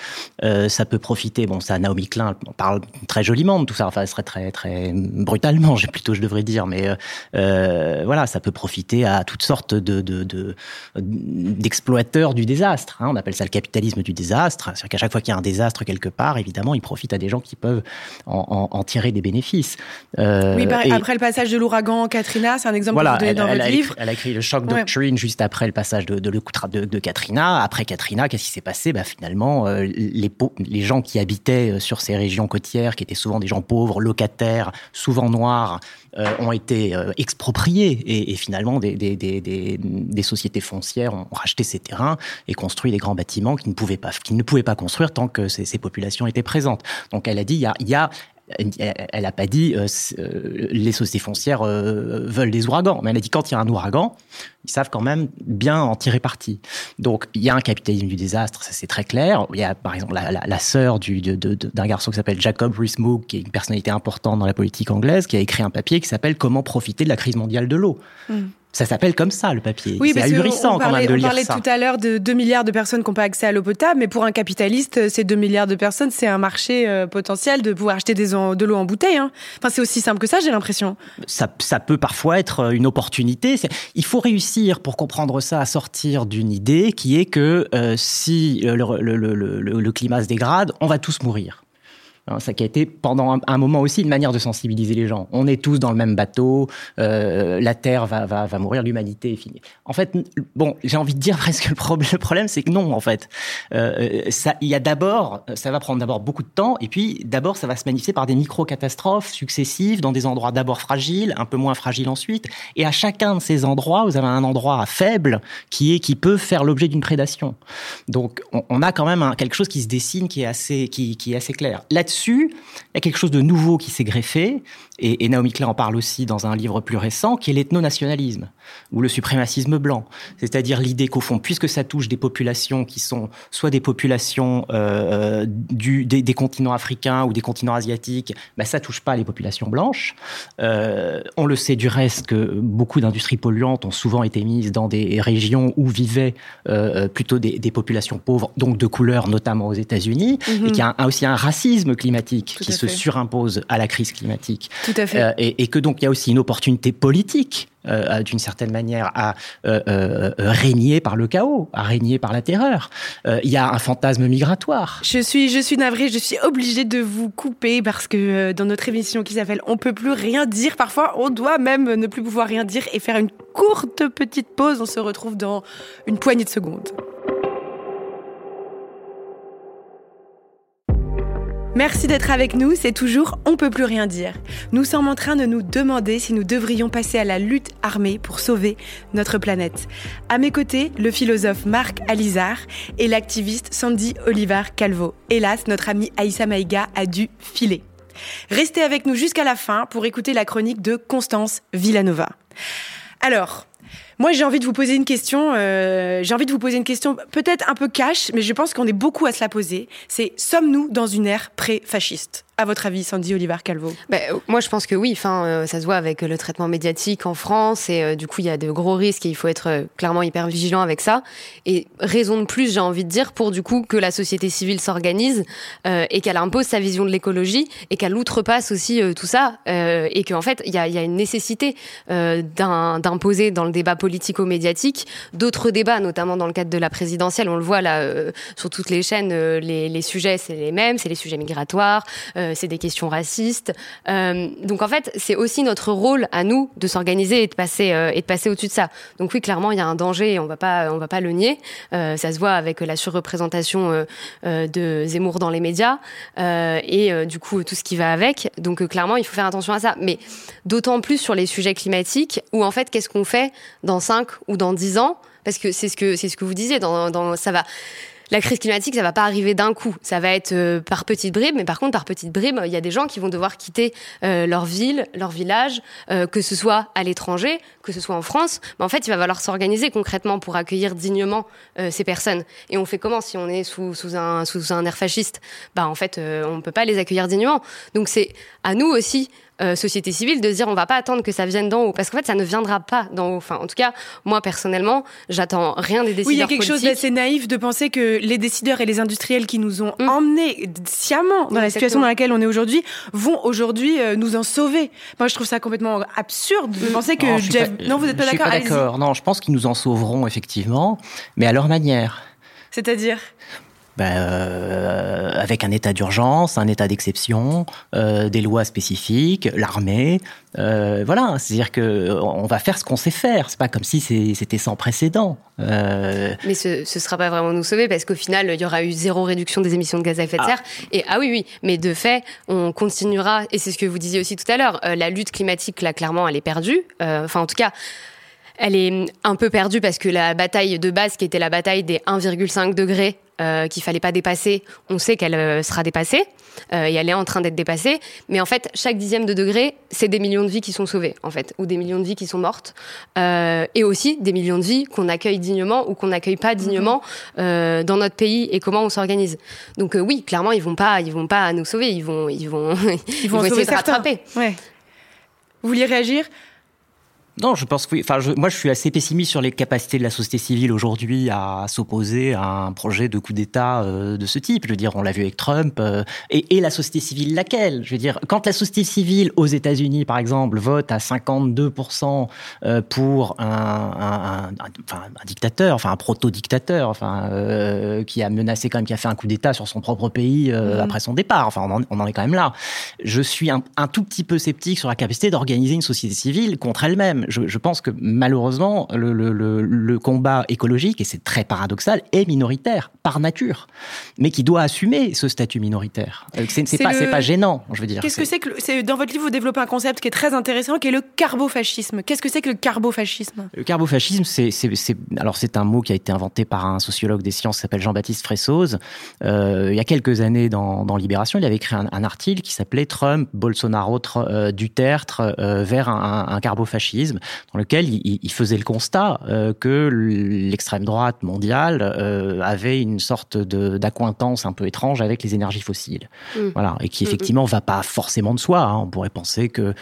[0.45, 4.05] Euh, ça peut profiter, bon, ça, Naomi Klein parle très joliment de tout ça, enfin,
[4.07, 6.95] ce serait très, très brutalement, j'ai plutôt, je devrais dire, mais euh,
[7.35, 10.55] euh, voilà, ça peut profiter à toutes sortes de, de, de
[11.69, 12.97] d'exploiteurs du désastre.
[13.01, 14.71] Hein, on appelle ça le capitalisme du désastre.
[14.75, 17.19] C'est-à-dire qu'à chaque fois qu'il y a un désastre quelque part, évidemment, il profite à
[17.19, 17.83] des gens qui peuvent
[18.27, 19.77] en, en, en tirer des bénéfices.
[20.19, 23.19] Euh, Oui, et- après le passage de l'ouragan Katrina, c'est un exemple voilà, que vous
[23.21, 23.91] donnez elle, dans elle votre a livre.
[23.93, 24.79] écrit, elle a écrit le choc Ouais.
[24.79, 27.63] doctrine juste après le passage de, de, de, de Katrina.
[27.63, 28.93] Après Katrina, qu'est-ce qui s'est passé?
[28.95, 33.41] Bah, Finalement, euh, les, gens qui habitaient euh, sur ces régions côtières, qui étaient souvent
[33.41, 35.81] des gens pauvres, locataires, souvent noirs,
[36.39, 37.91] ont été euh, expropriés.
[38.07, 42.17] Et, et finalement, des, des, des, des, sociétés foncières ont racheté ces terrains
[42.49, 45.49] et construit des grands bâtiments qu'ils ne pouvaient pas, ne pouvaient pas construire tant que
[45.49, 46.83] ces, ces populations étaient présentes.
[47.13, 48.11] Donc elle a dit, il y a, y a
[48.59, 49.87] elle n'a pas dit euh,
[50.19, 53.57] euh, les sociétés foncières euh, veulent des ouragans, mais elle a dit quand il y
[53.57, 54.17] a un ouragan,
[54.65, 56.61] ils savent quand même bien en tirer parti.
[56.99, 59.47] Donc il y a un capitalisme du désastre, ça c'est très clair.
[59.53, 63.41] Il y a par exemple la, sœur d'un garçon qui s'appelle Jacob Rees-Mogg, qui est
[63.41, 66.63] une personnalité importante dans la politique anglaise, qui a écrit un papier qui s'appelle Comment
[66.63, 67.99] profiter de la crise mondiale de l'eau.
[68.29, 68.47] Mm.
[68.71, 69.97] Ça s'appelle comme ça le papier.
[69.99, 71.55] Oui, c'est ahurissant on quand parlait, même de on lire parlait ça.
[71.55, 73.99] tout à l'heure de 2 milliards de personnes qui n'ont pas accès à l'eau potable,
[73.99, 77.73] mais pour un capitaliste, ces 2 milliards de personnes, c'est un marché euh, potentiel de
[77.73, 79.17] pouvoir acheter des en- de l'eau en bouteille.
[79.17, 79.31] hein.
[79.59, 80.97] Enfin, c'est aussi simple que ça, j'ai l'impression.
[81.27, 83.57] ça, ça peut parfois être une opportunité.
[83.95, 88.61] Il faut réussir pour comprendre ça à sortir d'une idée qui est que euh, si
[88.63, 91.65] le, le, le, le, le climat se dégrade, on va tous mourir.
[92.39, 95.29] Ça qui a été pendant un, moment aussi une manière de sensibiliser les gens.
[95.33, 99.63] On est tous dans le même bateau, euh, la Terre va, mourir, l'humanité est finie.
[99.85, 100.13] En fait,
[100.55, 101.75] bon, j'ai envie de dire presque le
[102.19, 103.29] problème, c'est que non, en fait.
[103.75, 107.23] Euh, ça, il y a d'abord, ça va prendre d'abord beaucoup de temps, et puis
[107.25, 111.47] d'abord ça va se manifester par des micro-catastrophes successives dans des endroits d'abord fragiles, un
[111.47, 115.41] peu moins fragiles ensuite, et à chacun de ces endroits, vous avez un endroit faible
[115.71, 117.55] qui est qui peut faire l'objet d'une prédation.
[118.09, 121.37] Donc on, a quand même quelque chose qui se dessine qui est assez qui est
[121.37, 121.83] assez clair.
[121.91, 122.51] Là-dessus il
[122.95, 124.63] y a quelque chose de nouveau qui s'est greffé,
[124.99, 128.49] et, et, Naomi Klein en parle aussi dans un livre plus récent, qui est l'ethno-nationalisme,
[128.93, 130.05] ou le suprémacisme blanc.
[130.39, 135.47] C'est-à-dire l'idée qu'au fond, puisque ça touche des populations qui sont soit des populations euh,
[135.49, 139.69] du, des, des, continents africains ou des continents asiatiques, ben ça touche pas les populations
[139.69, 140.15] blanches.
[140.61, 144.89] Euh, on le sait du reste que beaucoup d'industries polluantes ont souvent été mises dans
[144.89, 146.35] des régions où vivaient
[146.69, 150.67] euh, plutôt des, des, populations pauvres, donc de couleur, notamment aux États-Unis, mm -hmm.
[150.67, 152.93] et qu'il y a un, aussi un racisme climatique Tout qui se fait.
[152.93, 154.71] surimpose à la crise climatique.
[154.89, 155.23] Tout à fait.
[155.23, 157.69] Euh, et, et, que donc il y a aussi une opportunité politique.
[157.89, 162.43] Euh, d'une certaine manière à euh, euh, régner par le chaos, à régner par la
[162.43, 162.91] terreur.
[163.25, 165.01] Il y a un fantasme migratoire.
[165.05, 168.89] Je suis, je suis navrée, je suis obligée de vous couper parce que dans notre
[168.89, 172.49] émission qui s'appelle On peut plus rien dire, parfois on doit même ne plus pouvoir
[172.49, 174.81] rien dire et faire une courte petite pause.
[174.81, 175.63] On se retrouve dans
[176.07, 176.89] une poignée de secondes.
[181.79, 184.35] Merci d'être avec nous, c'est toujours On peut plus rien dire.
[184.73, 188.19] Nous sommes en train de nous demander si nous devrions passer à la lutte armée
[188.19, 188.77] pour sauver
[189.15, 189.87] notre planète.
[190.29, 192.59] À mes côtés, le philosophe Marc Alizar
[192.99, 195.15] et l'activiste Sandy Olivar Calvo.
[195.31, 197.85] Hélas, notre ami Aïssa Maïga a dû filer.
[198.51, 202.31] Restez avec nous jusqu'à la fin pour écouter la chronique de Constance Villanova.
[203.21, 203.68] Alors,
[204.19, 205.53] moi, j'ai envie de vous poser une question.
[205.55, 208.75] Euh, j'ai envie de vous poser une question peut-être un peu cash, mais je pense
[208.75, 209.89] qu'on est beaucoup à se la poser.
[210.09, 212.45] C'est sommes-nous dans une ère pré-fasciste?
[212.59, 215.13] À votre avis, Sandy Oliver Calvo ben, Moi, je pense que oui.
[215.13, 217.89] Enfin, euh, ça se voit avec le traitement médiatique en France.
[217.89, 219.85] Et euh, du coup, il y a de gros risques et il faut être euh,
[219.97, 221.23] clairement hyper vigilant avec ça.
[221.67, 224.81] Et raison de plus, j'ai envie de dire, pour du coup que la société civile
[224.81, 225.45] s'organise
[225.87, 229.59] euh, et qu'elle impose sa vision de l'écologie et qu'elle outrepasse aussi euh, tout ça.
[229.67, 231.77] et qu'en fait, il y a, y a, une nécessité
[232.09, 237.49] d'imposer dans le débat politico-médiatique d'autres débats, notamment dans le cadre de la présidentielle.
[237.49, 238.03] On le voit là
[238.57, 240.99] sur toutes les chaînes, les, les, sujets, c'est les mêmes.
[240.99, 242.05] C'est les sujets migratoires
[242.55, 243.73] c'est des questions racistes.
[244.09, 247.93] Euh, donc en fait, c'est aussi notre rôle à nous de s'organiser et de passer
[247.93, 248.91] euh, et de passer au-dessus de ça.
[249.19, 251.31] Donc oui, clairement, il y a un danger on va pas on va pas le
[251.31, 251.59] nier.
[251.93, 254.05] Euh, ça se voit avec la surreprésentation euh,
[254.45, 255.99] euh, de Zemmour dans les médias
[256.37, 258.51] et du coup tout ce qui va avec.
[258.59, 259.95] Donc clairement, il faut faire attention à ça.
[260.01, 260.19] Mais
[260.65, 264.57] d'autant plus sur les sujets climatiques où en fait, qu'est-ce qu'on fait dans 5 ou
[264.57, 265.19] dans 10 ans?
[265.45, 267.65] Parce que c'est ce que c'est ce que vous disiez ça va
[268.31, 269.97] la crise climatique, ça va pas arriver d'un coup.
[270.03, 272.77] Ça va être euh, par petites bribes, mais par contre, par petites bribes, il y
[272.77, 276.55] a des gens qui vont devoir quitter euh, leur ville, leur village, euh, que ce
[276.55, 278.61] soit à l'étranger, que ce soit en France.
[278.79, 281.47] Mais en fait, il va falloir s'organiser concrètement pour accueillir dignement
[281.79, 282.45] euh, ces personnes.
[282.71, 285.41] Et on fait comment si on est sous, sous, un, sous un air fasciste?
[285.75, 287.63] Bah, en fait, euh, on peut pas les accueillir dignement.
[287.95, 291.33] Donc, c'est à nous aussi euh, société civile de dire on va pas attendre que
[291.33, 293.37] ça vienne d'en haut parce qu'en fait ça ne viendra pas d'en haut.
[293.37, 293.93] Enfin, en tout cas,
[294.25, 296.75] moi personnellement, j'attends rien des décideurs Oui, il y a quelque politiques.
[296.75, 300.09] chose d'assez naïf de penser que les décideurs et les industriels qui nous ont mmh.
[300.09, 304.43] emmenés sciemment dans la situation dans laquelle on est aujourd'hui vont aujourd'hui euh, nous en
[304.43, 304.91] sauver.
[305.19, 306.93] Moi, je trouve ça complètement absurde de mmh.
[306.93, 307.71] penser que non, Jeff...
[307.71, 308.51] pas, non vous êtes pas d'accord.
[308.51, 308.99] D'accord.
[308.99, 310.99] Non, je pense qu'ils nous en sauveront effectivement,
[311.37, 312.23] mais à leur manière.
[312.71, 313.19] C'est-à-dire?
[313.99, 320.21] Ben, euh, avec un état d'urgence, un état d'exception, euh, des lois spécifiques, l'armée,
[320.57, 321.35] euh, voilà.
[321.39, 323.51] C'est-à-dire que on va faire ce qu'on sait faire.
[323.51, 324.01] C'est pas comme si
[324.37, 325.37] c'était sans précédent.
[325.59, 328.93] Mais ce, ce sera pas vraiment nous sauver parce qu'au final, il y aura eu
[328.93, 330.63] zéro réduction des émissions de gaz à effet de serre.
[330.63, 330.87] Ah.
[330.93, 331.47] Et ah oui, oui.
[331.65, 333.43] Mais de fait, on continuera.
[333.51, 334.81] Et c'est ce que vous disiez aussi tout à l'heure.
[334.85, 336.83] La lutte climatique, là, clairement, elle est perdue.
[337.01, 337.73] Enfin, en tout cas
[338.61, 341.85] elle est un peu perdue parce que la bataille de base, qui était la bataille
[341.85, 346.25] des 1,5 degrés euh, qu'il fallait pas dépasser, on sait qu'elle euh, sera dépassée
[346.73, 348.01] euh, et elle est en train d'être dépassée.
[348.29, 351.15] Mais en fait, chaque dixième de degré, c'est des millions de vies qui sont sauvées,
[351.23, 352.75] en fait, ou des millions de vies qui sont mortes,
[353.17, 357.03] euh, et aussi des millions de vies qu'on accueille dignement ou qu'on n'accueille pas dignement
[357.39, 359.39] euh, dans notre pays et comment on s'organise.
[359.77, 362.75] Donc oui, clairement, ils vont pas, ils vont pas nous sauver, ils vont, ils vont,
[362.75, 364.21] ils vont, ils vont essayer de rattraper.
[364.37, 364.55] Ouais.
[365.63, 366.25] Vous vouliez réagir?
[367.43, 368.01] Non, je pense que oui.
[368.03, 371.31] Enfin, je, moi, je suis assez pessimiste sur les capacités de la société civile aujourd'hui
[371.31, 374.65] à s'opposer à un projet de coup d'État euh, de ce type.
[374.67, 375.79] Je veux dire, on l'a vu avec Trump.
[375.79, 377.83] Euh, et, et, la société civile, laquelle?
[377.85, 382.29] Je veux dire, quand la société civile aux États-Unis, par exemple, vote à 52%
[382.65, 388.31] euh, pour un, un, un, enfin, un dictateur, enfin un proto-dictateur, enfin euh, qui a
[388.31, 390.81] menacé quand même, qui a fait un coup d'État sur son propre pays mmh.
[390.81, 391.47] après son départ.
[391.47, 392.53] Enfin, on en, on en, est quand même là.
[393.03, 396.85] Je suis un, tout petit peu sceptique sur la capacité d'organiser une société civile contre
[396.85, 401.45] elle-même je, je pense que malheureusement, le, le, le, le combat écologique, et c'est très
[401.45, 403.67] paradoxal, est minoritaire par nature,
[404.19, 406.27] mais qui doit assumer ce statut minoritaire.
[406.37, 408.03] Euh, C'est pas, pas gênant, je veux dire.
[408.03, 410.79] Qu'est-ce que C'est- que dans votre livre vous développez un concept qui est très intéressant
[410.79, 412.03] qui est le carbofascisme.
[412.03, 413.49] Qu'est-ce que c'est que le carbofascisme?
[413.55, 414.51] Le carbofascisme, c'est,
[415.19, 417.81] alors c'est un mot qui a été inventé par un sociologue des sciences qui s'appelle
[417.83, 418.79] Jean-Baptiste Fressoz.
[419.25, 422.43] Euh, il y a quelques années, dans, dans Libération, il avait écrit un, un article
[422.43, 427.18] qui s'appelait Trump, Bolsonaro, Tr- euh, Duterte euh, vers un, un, un carbofascisme,
[427.53, 433.37] dans lequel il, faisait le constat euh, que l'extrême droite mondiale euh, avait une sorte
[433.39, 436.09] d'accointance un peu étrange avec les énergies fossiles.
[436.37, 436.49] Mm.
[436.55, 438.61] Voilà, et qui effectivement va pas forcément de soi.
[438.61, 438.77] hein.
[438.79, 439.75] On pourrait penser que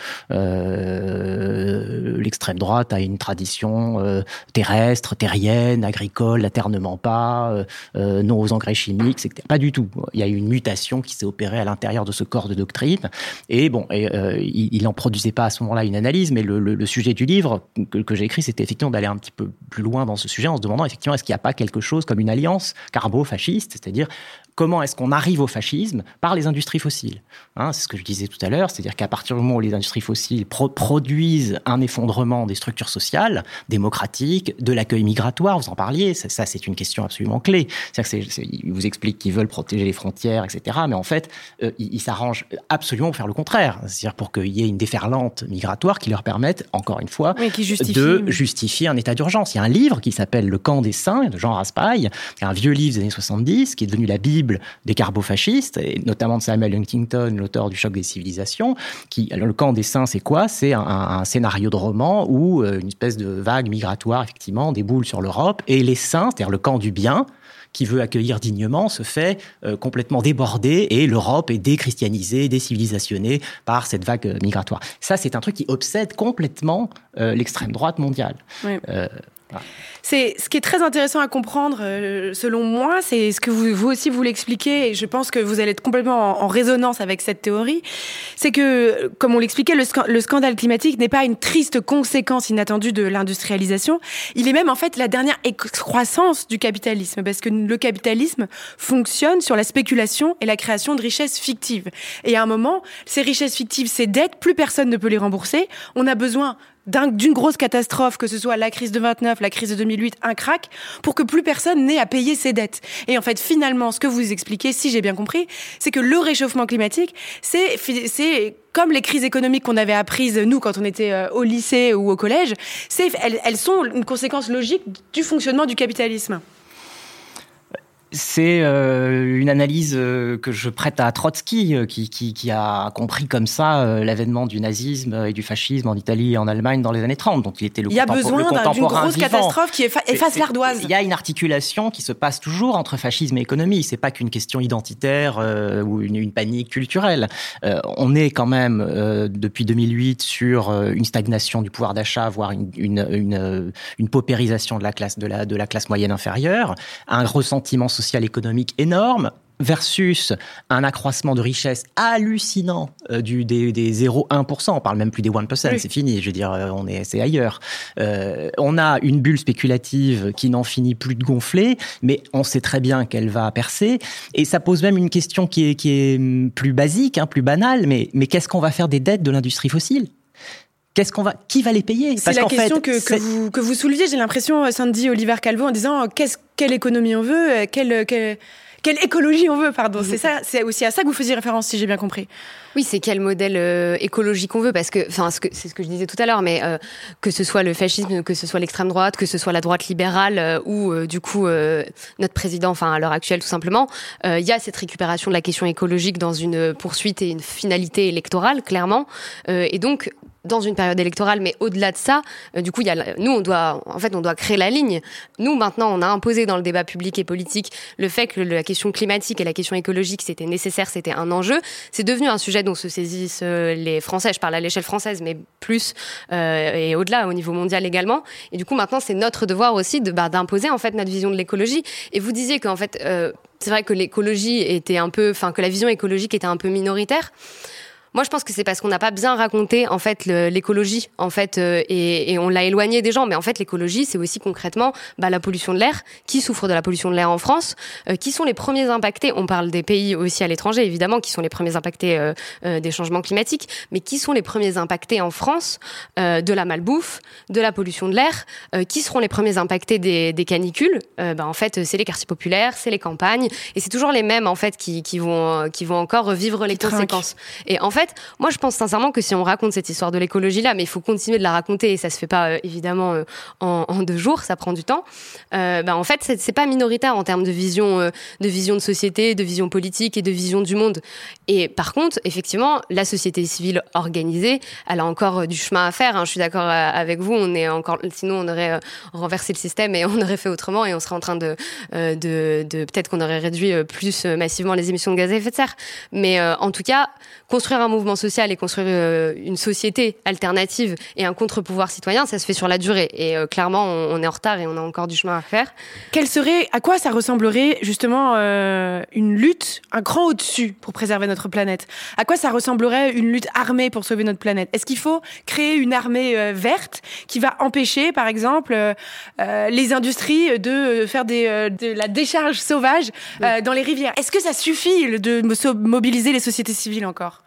[0.77, 4.23] euh, l'extrême droite a une tradition
[4.53, 9.43] terrestre, terrienne, agricole, la terre ne ment pas, non aux engrais chimiques, etc.
[9.49, 9.89] Pas du tout.
[10.13, 12.55] Il y a eu une mutation qui s'est opérée à l'intérieur de ce corps de
[12.55, 13.11] doctrine.
[13.49, 14.09] Et bon, et,
[14.41, 17.15] il, il en produisait pas à ce moment-là une analyse, mais le, le- le sujet
[17.15, 20.29] du livre que, j'ai écrit, c'était effectivement d'aller un petit peu plus loin dans ce
[20.29, 22.75] sujet en se demandant effectivement est-ce qu'il n'y a pas quelque chose comme une alliance
[22.93, 24.09] carbo-fasciste, c'est-à-dire
[24.57, 27.23] comment est-ce qu'on arrive au fascisme par les industries fossiles
[27.59, 29.61] Hein, C'est ce que je disais tout à l'heure, c'est-à-dire qu'à partir du moment où
[29.61, 35.69] les industries fossiles pro- produisent un effondrement des structures sociales, démocratiques, de l'accueil migratoire, vous
[35.69, 37.69] en parliez, ça, ça, c'est une question absolument clé.
[37.93, 40.79] C'est-à-dire que c'est- c'est- ils vous expliquent qu'ils veulent protéger les frontières, etc.
[40.89, 41.31] Mais en fait,
[41.63, 45.45] euh, ils s'arrangent absolument pour faire le contraire, c'est-à-dire pour qu'il y ait une déferlante
[45.49, 47.93] migratoire qui leur permette, encore une fois, Oui, qui justifie.
[47.93, 49.55] de justifier un état d'urgence.
[49.55, 52.53] Il y a un livre qui s'appelle Le camp des saints de Jean Raspail, un
[52.53, 54.46] vieux livre des années 70, qui est devenu la Bible
[54.85, 58.77] des carbofascistes, et notamment de Samuel Huntington, l'auteur du choc des civilisations.
[59.11, 60.49] Qui, alors, le camp des saints, c'est quoi?
[60.49, 65.05] C'est un, un scénario de roman où euh, une espèce de vague migratoire, effectivement, déboule
[65.05, 67.27] sur l'Europe, et les saints, c'est-à-dire le camp du bien,
[67.77, 73.87] qui veut accueillir dignement se fait euh, complètement déborder et l'Europe est déchristianisée, décivilisationnée par
[73.87, 74.81] cette vague euh, migratoire.
[75.01, 78.37] Ça, c'est un truc qui obsède complètement euh, l'extrême droite mondiale.
[78.65, 78.79] Oui.
[79.55, 79.59] Euh,
[80.03, 83.89] C'est ce qui est très intéressant à comprendre, euh, selon moi, c'est ce que vous,
[83.89, 87.43] aussi vous l'expliquez, et je pense que vous allez être complètement en, résonance avec cette
[87.43, 87.83] théorie.
[88.37, 92.93] C'est que, comme on l'expliquait, le, le scandale climatique n'est pas une triste conséquence inattendue
[92.93, 94.01] de l'industrialisation.
[94.35, 98.47] Il est même en fait la dernière excroissance du capitalisme, parce que le capitalisme
[98.79, 101.91] fonctionne sur la spéculation et la création de richesses fictives.
[102.25, 105.69] Et à un moment, ces richesses fictives, ces dettes, plus personne ne peut les rembourser.
[105.95, 106.57] On a besoin
[106.87, 110.35] d'une grosse catastrophe, que ce soit la crise de 29, la crise de 2008, un
[110.35, 110.69] crack,
[111.03, 112.81] pour que plus personne n'ait à payer ses dettes.
[113.09, 115.47] Et en fait, finalement, ce que vous expliquez, si j'ai bien compris,
[115.79, 120.61] c'est que le réchauffement climatique, c'est c'est comme les crises économiques qu'on avait apprises, nous,
[120.61, 122.53] quand on était euh, au lycée ou au collège,
[122.91, 124.83] c'est elles, elles sont une conséquence logique
[125.15, 126.41] du fonctionnement du capitalisme.
[128.17, 132.91] C'est euh, une analyse euh, que je prête à Trotsky, euh, qui, qui, qui a
[132.95, 136.93] compris comme ça l'avènement du nazisme et du fascisme en Italie et en Allemagne dans
[136.93, 137.43] les années 30.
[137.43, 139.27] Donc il était le, Il y a besoin d'un- d'une grosse vivant.
[139.29, 140.79] catastrophe qui effa- efface l'ardoise.
[140.83, 143.83] Il y a une articulation qui se passe toujours entre fascisme et économie.
[143.83, 145.37] C'est pas qu'une question identitaire
[145.87, 147.29] ou une, une panique culturelle.
[147.63, 148.79] On est quand même
[149.29, 152.73] depuis 2008 sur une stagnation du pouvoir d'achat, voire une,
[153.99, 156.75] une, paupérisation de la classe de la, de la classe moyenne inférieure,
[157.09, 160.33] un ressentiment social économique énorme versus
[160.69, 164.73] un accroissement de richesse hallucinant euh, du, des, des 0,1%.
[164.73, 165.81] On parle même plus des 1%, Oui.
[165.81, 166.21] c'est fini.
[166.21, 167.61] Je veux dire, euh, on est, c'est ailleurs.
[167.99, 172.61] Euh, on a une bulle spéculative qui n'en finit plus de gonfler, mais on sait
[172.61, 173.99] très bien qu'elle va percer.
[174.35, 177.43] Et ça pose même une question qui est, qui est hum, plus basique, hein, plus
[177.43, 180.09] banale, mais, mais qu'est-ce qu'on va faire des dettes de l'industrie fossile?
[180.97, 182.17] Qu'est-ce qu'on va, qui va les payer?
[182.17, 185.37] C'est la question fait, que, que, vous, que vous souleviez, j'ai l'impression, euh, Sandy Oliver
[185.43, 188.39] Calvo, en disant euh, qu'est-ce, quelle économie on veut, euh, quelle, quelle,
[188.83, 190.01] quelle écologie on veut, pardon.
[190.03, 192.29] C'est ça, c'est aussi à ça que vous faisiez référence, si j'ai bien compris.
[192.77, 195.75] Oui, c'est quel modèle euh, écologique on veut, parce que, enfin, ce que- c'est ce
[195.75, 196.79] que je disais tout à l'heure, mais euh,
[197.21, 199.89] que ce soit le fascisme, que ce soit l'extrême droite, que ce soit la droite
[199.89, 201.85] libérale euh, ou euh, du coup euh,
[202.19, 203.87] notre président, enfin à l'heure actuelle tout simplement,
[204.25, 207.41] euh, il y a cette récupération de la question écologique dans une poursuite et une
[207.41, 209.07] finalité électorale, clairement,
[209.51, 210.11] Euh, et donc
[210.47, 212.23] dans une période électorale, mais au-delà de ça,
[212.57, 212.83] euh, du coup,
[213.19, 215.01] nous, on doit, en fait, on doit créer la ligne.
[215.39, 218.63] Nous, maintenant, on a imposé dans le débat public et politique le fait que la
[218.63, 221.61] question climatique et la question écologique, c'était nécessaire, c'était un enjeu.
[221.93, 224.33] C'est devenu un sujet dont se saisissent euh, les Français.
[224.33, 225.95] Je parle à l'échelle française, mais plus
[226.33, 228.23] euh, et au-delà, au niveau mondial également.
[228.53, 231.37] Et du coup, maintenant, c'est notre devoir aussi bah, d'imposer en fait notre vision de
[231.37, 231.83] l'écologie.
[232.13, 233.03] Et vous disiez qu'en fait,
[233.61, 236.69] c'est vrai que l'écologie était un peu, enfin, que la vision écologique était un peu
[236.69, 237.33] minoritaire.
[238.17, 241.29] Moi, je pense que c'est parce qu'on n'a pas bien raconté en fait l'écologie, en
[241.29, 243.27] fait, euh, et, et, on l'a éloigné des gens.
[243.27, 246.03] Mais en fait, l'écologie, c'est aussi concrètement bah, la pollution de l'air.
[246.27, 247.77] Qui souffre de la pollution de l'air en France
[248.09, 251.31] euh, Qui sont les premiers impactés On parle des pays aussi à l'étranger, évidemment, qui
[251.31, 253.69] sont les premiers impactés euh, des changements climatiques.
[253.91, 255.79] Mais qui sont les premiers impactés en France
[256.17, 258.47] de la malbouffe, de la pollution de l'air
[258.89, 262.73] Qui seront les premiers impactés des, des canicules bah, En fait, c'est les quartiers populaires,
[262.79, 265.97] c'est les campagnes, et c'est toujours les mêmes en fait qui, qui vont qui vont
[265.97, 267.37] encore vivre les conséquences.
[267.67, 268.06] Et en fait,
[268.39, 270.89] moi, je pense sincèrement que si on raconte cette histoire de l'écologie là, mais il
[270.89, 273.25] faut continuer de la raconter et ça se fait pas euh, évidemment euh,
[273.61, 275.05] en, deux jours, ça prend du temps.
[275.55, 279.35] Euh, bah, en fait, c'est pas minoritaire en termes de vision, de vision de société,
[279.35, 281.01] de vision politique et de vision du monde.
[281.49, 286.17] Et par contre, effectivement, la société civile organisée, elle a encore du chemin à faire.
[286.17, 286.25] Hein.
[286.25, 287.33] Je suis d'accord avec vous.
[287.33, 288.81] On est encore, sinon on aurait
[289.13, 291.57] renversé le système et on aurait fait autrement et on serait en train de,
[291.93, 292.15] de,
[292.69, 295.77] de peut-être qu'on aurait réduit plus massivement les émissions de gaz à effet de serre.
[296.13, 297.09] Mais en tout cas,
[297.49, 302.39] construire un mouvement social et construire euh, une société alternative et un contre-pouvoir citoyen, ça
[302.39, 303.09] se fait sur la durée.
[303.13, 305.73] Et euh, clairement, on, est en retard et on a encore du chemin à faire.
[306.13, 311.27] Quelle serait, à quoi ça ressemblerait justement euh, une lutte, un cran au-dessus pour préserver
[311.27, 311.87] notre planète?
[312.17, 314.69] À quoi ça ressemblerait une lutte armée pour sauver notre planète?
[314.73, 318.77] Est-ce qu'il faut créer une armée verte qui va empêcher, par exemple,
[319.39, 324.13] les industries de faire des, de la décharge sauvage dans les rivières?
[324.17, 325.43] Est-ce que ça suffit de
[325.73, 327.43] mobiliser les sociétés civiles encore?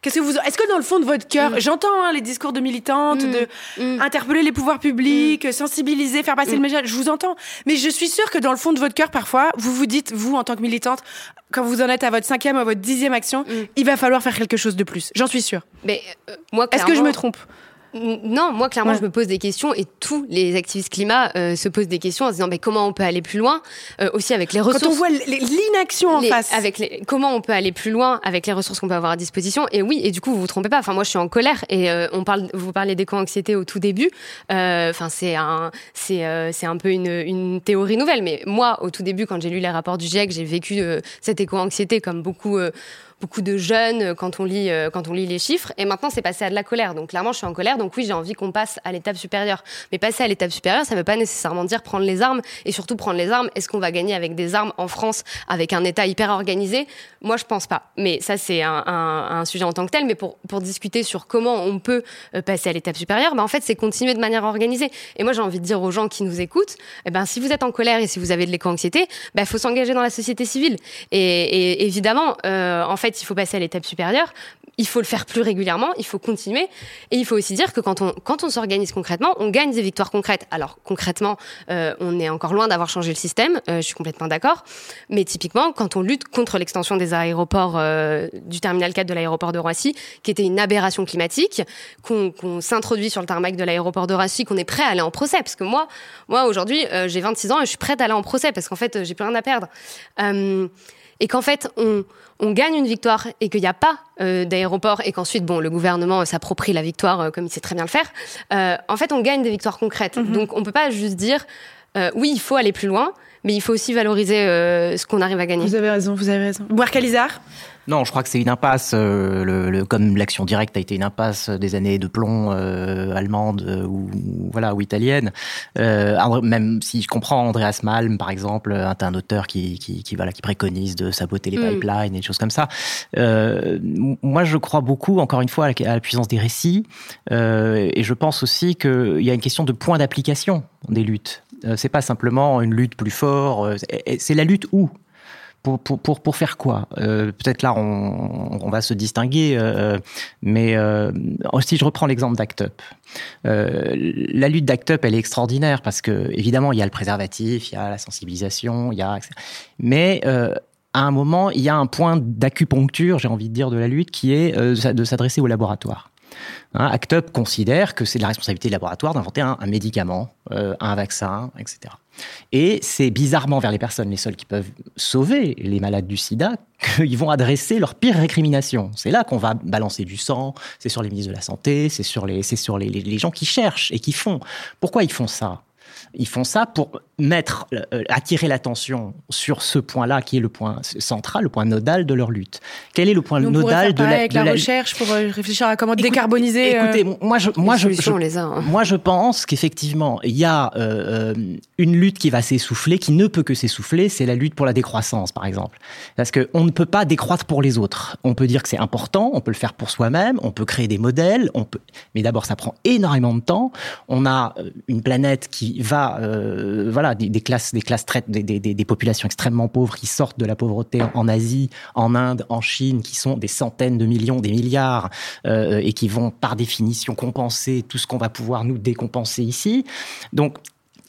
[0.00, 1.60] Qu'est-ce que vous Est-ce que dans le fond de votre cœur, mm.
[1.60, 3.30] j'entends hein, les discours de militantes, mm.
[3.30, 3.48] de
[3.96, 4.00] mm.
[4.00, 7.36] interpeller les pouvoirs publics, sensibiliser, faire passer le message, je vous entends.
[7.66, 10.12] Mais je suis sûre que dans le fond de votre cœur, parfois, vous vous dites,
[10.12, 11.00] vous en tant que militante,
[11.52, 13.44] quand vous en êtes à votre cinquième ou à votre dixième action,
[13.76, 15.10] il va falloir faire quelque chose de plus.
[15.14, 15.62] J'en suis sûre.
[15.84, 17.36] Mais euh, moi, est-ce que je me trompe?
[17.94, 21.68] Non, moi clairement je me pose des questions et tous les activistes climat euh, se
[21.68, 23.62] posent des questions en se disant mais comment on peut aller plus loin
[24.00, 24.84] euh, aussi avec les ressources.
[24.84, 26.52] Quand on voit l'inaction en face.
[26.52, 29.16] Avec les, comment on peut aller plus loin avec les ressources qu'on peut avoir à
[29.16, 30.78] disposition et oui et du coup vous vous trompez pas.
[30.78, 33.78] Enfin moi je suis en colère et euh, on parle vous parlez d'éco-anxiété au tout
[33.78, 34.10] début.
[34.50, 39.02] Enfin c'est un c'est c'est un peu une, une théorie nouvelle mais moi au tout
[39.02, 40.80] début quand j'ai lu les rapports du GIEC j'ai vécu
[41.20, 42.58] cette éco-anxiété comme beaucoup
[43.20, 45.72] beaucoup de jeunes euh, quand on lit euh, quand on lit les chiffres.
[45.76, 46.94] Et maintenant, c'est passé à de la colère.
[46.94, 47.78] Donc clairement, je suis en colère.
[47.78, 49.64] Donc oui, j'ai envie qu'on passe à l'étape supérieure.
[49.92, 52.40] Mais passer à l'étape supérieure, ça ne veut pas nécessairement dire prendre les armes.
[52.64, 53.50] Et surtout prendre les armes.
[53.54, 56.86] Est-ce qu'on va gagner avec des armes en France, avec un État hyper organisé?
[57.20, 57.90] Moi, je pense pas.
[57.96, 60.06] Mais ça, c'est un, sujet en tant que tel.
[60.06, 62.02] Mais pour pour discuter sur comment on peut
[62.34, 64.90] euh, passer à l'étape supérieure, bah, en fait, c'est continuer de manière organisée.
[65.16, 67.52] Et moi, j'ai envie de dire aux gens qui nous écoutent, eh ben, si vous
[67.52, 70.10] êtes en colère et si vous avez de l'éco-anxiété, il bah, faut s'engager dans la
[70.10, 70.76] société civile.
[71.10, 74.32] Et, évidemment, en fait, il faut passer à l'étape supérieure,
[74.78, 76.68] il faut le faire plus régulièrement, il faut continuer.
[77.10, 79.82] Et il faut aussi dire que quand on, quand on s'organise concrètement, on gagne des
[79.82, 80.46] victoires concrètes.
[80.52, 81.36] Alors concrètement,
[81.70, 84.64] euh, on est encore loin d'avoir changé le système, euh, je suis complètement d'accord.
[85.10, 89.50] Mais typiquement, quand on lutte contre l'extension des aéroports, euh, du terminal 4 de l'aéroport
[89.50, 91.62] de Roissy, qui était une aberration climatique,
[92.02, 95.10] qu'on s'introduit sur le tarmac de l'aéroport de Roissy, qu'on est prêt à aller en
[95.10, 95.38] procès.
[95.38, 95.88] Parce que moi,
[96.28, 98.76] moi aujourd'hui, j'ai 26 ans et je suis prête à aller en procès parce qu'en
[98.76, 99.68] fait, j'ai plus rien à perdre
[101.20, 102.04] et qu'en fait on,
[102.40, 105.70] on, gagne une victoire et qu'il n'y a pas euh, d'aéroport et qu'ensuite bon le
[105.70, 108.08] gouvernement s'approprie la victoire euh, comme il sait très bien le faire.
[108.52, 110.16] Euh, en fait, on gagne des victoires concrètes.
[110.16, 110.32] Mm -hmm.
[110.32, 111.46] Donc on peut pas juste dire
[111.96, 113.12] euh, oui il faut aller plus loin,
[113.44, 115.64] mais il faut aussi valoriser euh, ce qu'on arrive à gagner.
[115.64, 116.64] Vous avez raison, vous avez raison.
[116.68, 117.40] Bouarkalizar
[117.88, 120.94] non, je crois que c'est une impasse, euh, le, le, comme l'action directe a été
[120.94, 124.10] une impasse des années de plomb euh, allemande euh, ou
[124.52, 125.32] voilà ou italienne.
[125.78, 130.16] Euh, même si je comprends Andreas Malm par exemple, un, un auteur qui, qui, qui
[130.16, 131.70] voilà qui préconise de saboter les mm.
[131.70, 132.68] pipelines et des choses comme ça.
[133.16, 133.78] Euh,
[134.22, 136.86] moi, je crois beaucoup, encore une fois, à la, à la puissance des récits,
[137.32, 141.42] euh, et je pense aussi qu'il y a une question de point d'application des luttes.
[141.64, 143.76] Euh, c'est pas simplement une lutte plus fort, euh,
[144.18, 144.90] c'est la lutte où?
[145.76, 146.88] Pour, pour, pour, faire quoi?
[146.98, 149.98] Euh, Peut-être là, on, on va se distinguer, euh,
[150.42, 151.12] mais euh,
[151.60, 152.82] si je reprends l'exemple d'Act Up,
[153.46, 153.94] euh,
[154.32, 157.70] la lutte d'Act Up, elle est extraordinaire parce que, évidemment, il y a le préservatif,
[157.70, 159.18] il y a la sensibilisation, il y a.
[159.78, 160.22] Mais
[160.94, 163.88] à un moment, il y a un point d'acupuncture, j'ai envie de dire, de la
[163.88, 166.10] lutte qui est de s'adresser au laboratoire.
[166.74, 171.50] Hein, ACT UP considère que c'est la responsabilité des laboratoires d'inventer un, médicament, un vaccin,
[171.58, 171.94] etc.
[172.52, 176.56] Et c'est bizarrement vers les personnes les seules qui peuvent sauver les malades du sida
[176.96, 178.90] qu'ils vont adresser leur pire récrimination.
[178.96, 182.02] C'est là qu'on va balancer du sang, c'est sur les ministres de la Santé, c'est
[182.02, 184.40] sur, les, sur les, les gens qui cherchent et qui font.
[184.80, 185.62] Pourquoi ils font ça?
[186.14, 190.78] Ils font ça pour mettre, euh, attirer l'attention sur ce point-là qui est le point
[190.82, 192.60] central, le point nodal de leur lutte.
[192.94, 195.94] Quel est le point nodal de la, avec la, recherche pour euh, réfléchir à comment
[195.94, 198.60] décarboniser Écoutez, moi je, moi je, les a, hein.
[198.60, 200.70] moi je pense qu'effectivement il y a
[201.78, 204.72] une lutte qui va s'essouffler, qui ne peut que s'essouffler, c'est la lutte pour la
[204.72, 205.78] décroissance, par exemple,
[206.16, 208.16] parce que on ne peut pas décroître pour les autres.
[208.24, 210.88] On peut dire que c'est important, on peut le faire pour soi-même, on peut créer
[210.88, 211.80] des modèles, on peut,
[212.14, 213.72] mais d'abord ça prend énormément de temps.
[214.08, 214.54] On a
[214.86, 219.96] une planète qui va, euh, voilà, des, classes, des classes des, des, populations extrêmement pauvres
[219.96, 223.98] qui sortent de la pauvreté en Asie, en Inde, en Chine, qui sont des centaines
[223.98, 225.10] de millions, des milliards,
[225.46, 229.84] euh, et qui vont par définition compenser tout ce qu'on va pouvoir nous décompenser ici.
[230.32, 230.58] Donc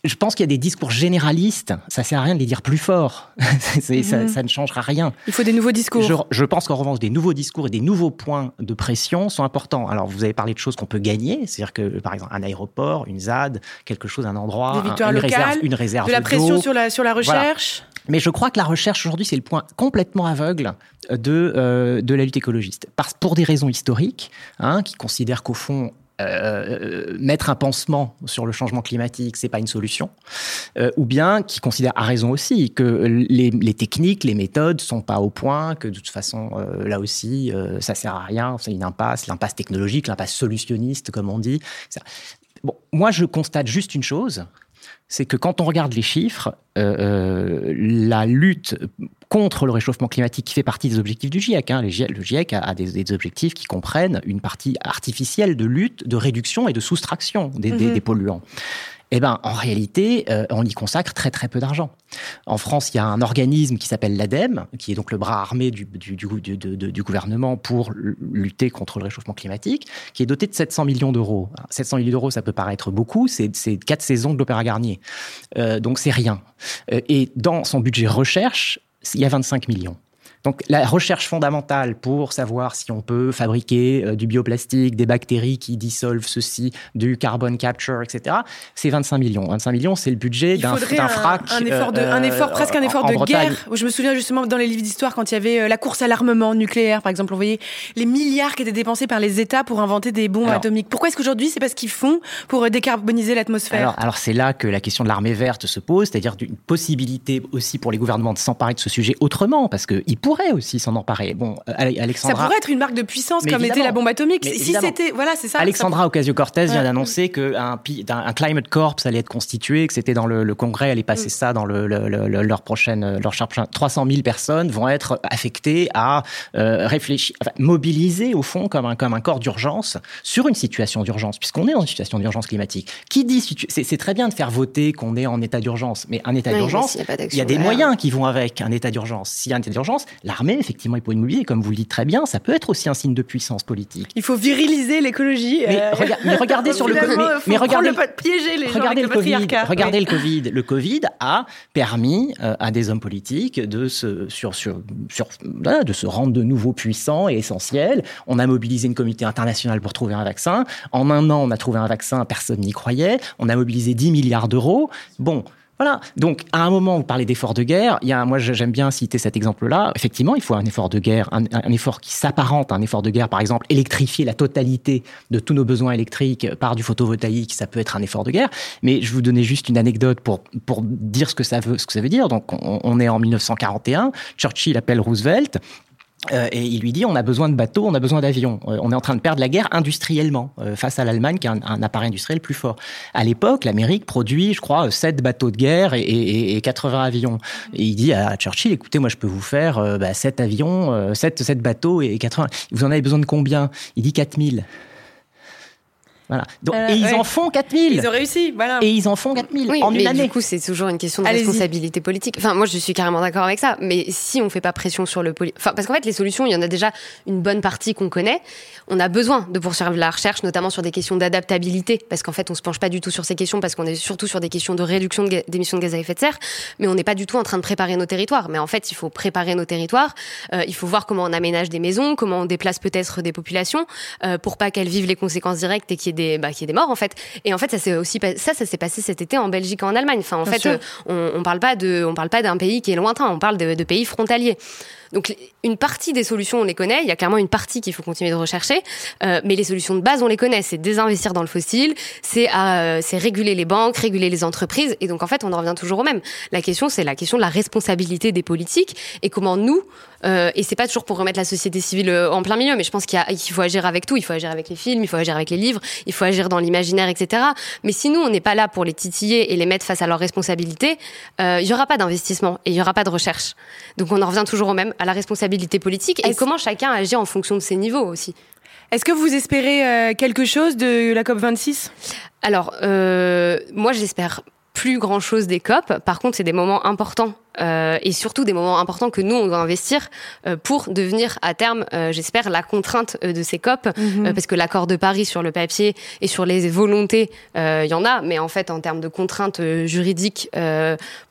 [0.06, 2.62] je pense qu'il y a des discours généralistes, ça sert à rien de les dire
[2.62, 4.04] plus fort, mhm.
[4.04, 5.12] ça, ne changera rien.
[5.28, 6.02] Il faut des nouveaux discours.
[6.02, 9.43] Je, je pense qu'en revanche, des nouveaux discours et des nouveaux points de pression sont
[9.43, 9.88] importants.
[9.89, 13.08] Alors, vous avez parlé de choses qu'on peut gagner, c'est-à-dire que, par exemple, un aéroport,
[13.08, 16.74] une ZAD, quelque chose, un endroit, des une, réserve, une réserve de la pression sur
[16.74, 17.84] la, sur la recherche.
[18.08, 20.74] Mais je crois que la recherche aujourd'hui, c'est le point complètement aveugle
[21.12, 22.88] de, euh, de la lutte écologiste.
[22.95, 28.45] Parce, pour des raisons historiques, hein, qui considèrent qu'au fond, euh, mettre un pansement sur
[28.45, 30.09] le changement climatique, c'est pas une solution,
[30.78, 32.84] euh, ou bien qui considère à raison aussi que
[33.30, 37.51] les, techniques, les méthodes sont pas au point, que de toute façon euh, là aussi
[37.53, 41.61] euh, ça sert à rien, c'est une impasse, l'impasse technologique, l'impasse solutionniste comme on dit.
[42.63, 44.45] Bon, moi je constate juste une chose,
[45.10, 48.78] c'est que quand on regarde les chiffres, euh, euh, la lutte
[49.28, 52.76] contre le réchauffement climatique qui fait partie des objectifs du GIEC, hein, le GIEC a,
[52.76, 57.72] des, objectifs qui comprennent une partie artificielle de lutte, de réduction et de soustraction des,
[57.72, 58.01] des mhm.
[58.01, 58.41] polluants
[59.12, 61.89] eh ben, en réalité, euh, on y consacre très très peu d'argent.
[62.45, 65.41] En France, il y a un organisme qui s'appelle l'ADEME, qui est donc le bras
[65.41, 70.45] armé du, du, du, du, gouvernement pour lutter contre le réchauffement climatique, qui est doté
[70.45, 71.49] de 700 millions d'euros.
[71.72, 73.51] 700 millions d'euros, ça peut paraître beaucoup, c'est
[73.84, 74.99] quatre saisons de l'Opéra Garnier.
[75.57, 76.41] Euh, donc c'est rien.
[76.91, 78.80] Euh, et dans son budget recherche,
[79.16, 79.97] il y a 25 millions.
[80.44, 85.58] Donc la recherche fondamentale pour savoir si on peut fabriquer euh, du bioplastique, des bactéries
[85.58, 88.38] qui dissolvent ceci, du carbon capture, etc.,
[88.74, 89.48] c'est 25 millions.
[89.50, 91.42] 25 millions, c'est le budget d'un frac.
[91.52, 93.54] Un, effort, de, un effort presque un effort de guerre.
[93.74, 96.02] Je me souviens justement dans les livres d'histoire quand il y avait euh, la course
[96.02, 97.60] à l'armement nucléaire, par exemple, on voyait
[97.98, 100.88] les milliards qui étaient dépensés par les États pour inventer des bombes atomiques.
[100.90, 103.82] Pourquoi est-ce qu'aujourd'hui c'est pas ce qu'ils font pour euh, décarboniser l'atmosphère?
[103.82, 107.42] Alors, alors c'est là que la question de l'armée verte se pose, c'est-à-dire une possibilité
[107.52, 110.96] aussi pour les gouvernements de s'emparer de ce sujet autrement, parce qu'ils pourrait aussi s'en
[110.96, 111.34] emparer.
[111.34, 112.38] Bon, euh, Alexandra.
[112.38, 114.46] Ça pourrait être une marque de puissance comme était la bombe atomique.
[114.46, 115.58] Si c'était, voilà, c'est ça.
[115.58, 120.54] Alexandra Ocasio-Cortez vient d'annoncer qu'un un climate corps allait être constitué, que c'était dans le,
[120.54, 121.30] Congrès, elle est passée mm.
[121.30, 126.22] ça dans le, leur prochaine, leur 300 000 personnes vont être affectées à
[126.56, 131.02] euh, réfléchir, enfin, mobiliser au fond comme un comme un corps d'urgence sur une situation
[131.02, 132.92] d'urgence, puisqu'on est dans une situation d'urgence climatique.
[133.10, 136.36] Qui dit c'est très bien de faire voter qu'on est en état d'urgence, mais un
[136.36, 137.00] état d'urgence,
[137.32, 139.32] il y a des moyens qui vont avec un état d'urgence.
[139.32, 141.45] S'il y a un état d'urgence, l'armée effectivement, il faut immobiliser.
[141.45, 144.09] Comme vous le dites très bien, ça peut être aussi un signe de puissance politique.
[144.15, 145.63] Il faut viriliser l'écologie.
[145.67, 146.95] Mais, euh, regardez sur le
[147.47, 149.47] mais, regardez, piéger les regardez le COVID.
[149.67, 150.41] Regardez le Covid.
[150.51, 155.93] Le Covid a permis euh, à des hommes politiques de se sur, sur, sur de
[155.93, 158.03] se rendre de nouveau puissants et essentiels.
[158.28, 160.65] On a mobilisé une communauté internationale pour trouver un vaccin.
[160.91, 162.26] En un an, on a trouvé un vaccin.
[162.26, 163.20] Personne n'y croyait.
[163.39, 164.89] On a mobilisé 10 milliards d'euros.
[165.20, 165.43] Bon,
[165.80, 166.02] voilà.
[166.18, 168.00] Donc, à un moment, vous parlez d'effort de guerre.
[168.02, 169.94] Il y a, moi, j'aime bien citer cet exemple-là.
[169.96, 173.10] Effectivement, il faut un effort de guerre, un, effort qui s'apparente à un effort de
[173.10, 173.30] guerre.
[173.30, 177.80] Par exemple, électrifier la totalité de tous nos besoins électriques par du photovoltaïque, ça peut
[177.80, 178.50] être un effort de guerre.
[178.84, 181.86] Mais je vous donner juste une anecdote pour, pour dire ce que ça veut, ce
[181.86, 182.28] que ça veut dire.
[182.28, 184.12] Donc, on, on est en 1941.
[184.38, 185.60] Churchill appelle Roosevelt
[186.34, 188.59] euh, et il lui dit on a besoin de bateaux, on a besoin d'avions.
[188.67, 191.47] Euh, on est en train de perdre la guerre industriellement euh, face à l'Allemagne qui
[191.47, 192.76] a un, appareil industriel plus fort.
[193.13, 197.38] À l'époque, l'Amérique produit, je crois, 7 bateaux de guerre et, et, et 80 avions.
[197.74, 201.41] Et il dit à Churchill écoutez, moi je peux vous faire bah, 7 avions, 7,
[201.41, 202.47] 7 bateaux et 80.
[202.72, 203.72] Vous en avez besoin de combien?
[203.95, 204.65] Il dit 4000.
[206.30, 206.44] Voilà.
[206.62, 207.94] Donc, et ils en font 4000.
[207.94, 208.78] Ils ont réussi, voilà.
[208.84, 210.24] Et ils en font 4000 oui, en une année.
[210.24, 212.36] Du coup, c'est toujours une question de responsabilité politique.
[212.38, 213.78] Enfin, moi, je suis carrément d'accord avec ça.
[213.82, 215.54] Mais si on fait pas pression sur le poli...
[215.58, 216.92] enfin, parce qu'en fait, les solutions, il y en a déjà
[217.26, 218.42] une bonne partie qu'on connaît.
[218.88, 222.52] On a besoin de poursuivre la recherche, notamment sur des questions d'adaptabilité, parce qu'en fait,
[222.52, 224.50] on se penche pas du tout sur ces questions, parce qu'on est surtout sur des
[224.50, 226.38] questions de réduction d'émissions de gaz à effet de serre.
[226.78, 228.50] Mais on n'est pas du tout en train de préparer nos territoires.
[228.50, 230.14] Mais en fait, il faut préparer nos territoires.
[230.54, 233.88] Euh, il faut voir comment on aménage des maisons, comment on déplace peut-être des populations,
[234.24, 236.61] euh, pour pas qu'elles vivent les conséquences directes et qu'il y ait des, bah, qu'il
[236.61, 237.15] y ait des morts fait.
[237.45, 239.86] Et en fait, ça s'est aussi ça, ça s'est passé cet été en Belgique et
[239.86, 240.20] en Allemagne.
[240.20, 242.91] Enfin, en fait, euh, on, on parle pas de, on parle pas d'un pays qui
[242.91, 243.28] est lointain.
[243.30, 244.57] On parle de, de pays frontaliers.
[245.14, 247.01] Donc une partie des solutions, on les connaît.
[247.01, 248.82] Il y a clairement une partie qu'il faut continuer de rechercher,
[249.24, 250.62] euh, mais les solutions de base, on les connaît.
[250.62, 255.07] C'est désinvestir dans le fossile, c'est euh, c'est réguler les banques, réguler les entreprises, et
[255.07, 256.22] donc en fait, on en revient toujours au même.
[256.51, 259.84] La question, c'est la question de la responsabilité des politiques et comment nous,
[260.26, 262.84] euh, et c'est pas toujours pour remettre la société civile euh, en plein milieu, mais
[262.84, 263.20] je pense qu'il
[263.53, 264.18] faut agir avec tout.
[264.18, 266.49] Il faut agir avec les films, il faut agir avec les livres, il faut agir
[266.49, 267.43] dans l'imaginaire, etc.
[267.84, 270.07] Mais si nous, on n'est pas là pour les titiller et les mettre face à
[270.07, 270.97] leurs responsabilités,
[271.39, 273.55] il y aura pas d'investissement et il y aura pas de recherche.
[273.97, 277.16] Donc on en revient toujours au même, à la responsabilité politique et comment chacun agit
[277.16, 278.36] en fonction de ses niveaux aussi.
[278.91, 281.91] Est-ce que vous espérez euh, quelque chose de la COP 26
[282.41, 284.41] Alors, euh, moi, j'espère
[284.74, 286.00] plus grand chose des COP.
[286.06, 289.47] Par contre, c'est des moments importants euh, et surtout des moments importants que nous on
[289.47, 290.10] doit investir
[290.47, 294.34] euh, pour devenir à terme, euh, j'espère, la contrainte de ces COP, Mhm.
[294.34, 298.06] parce que l'accord de Paris sur le papier et sur les volontés, il y en
[298.06, 300.50] a, mais en fait en termes de contraintes juridiques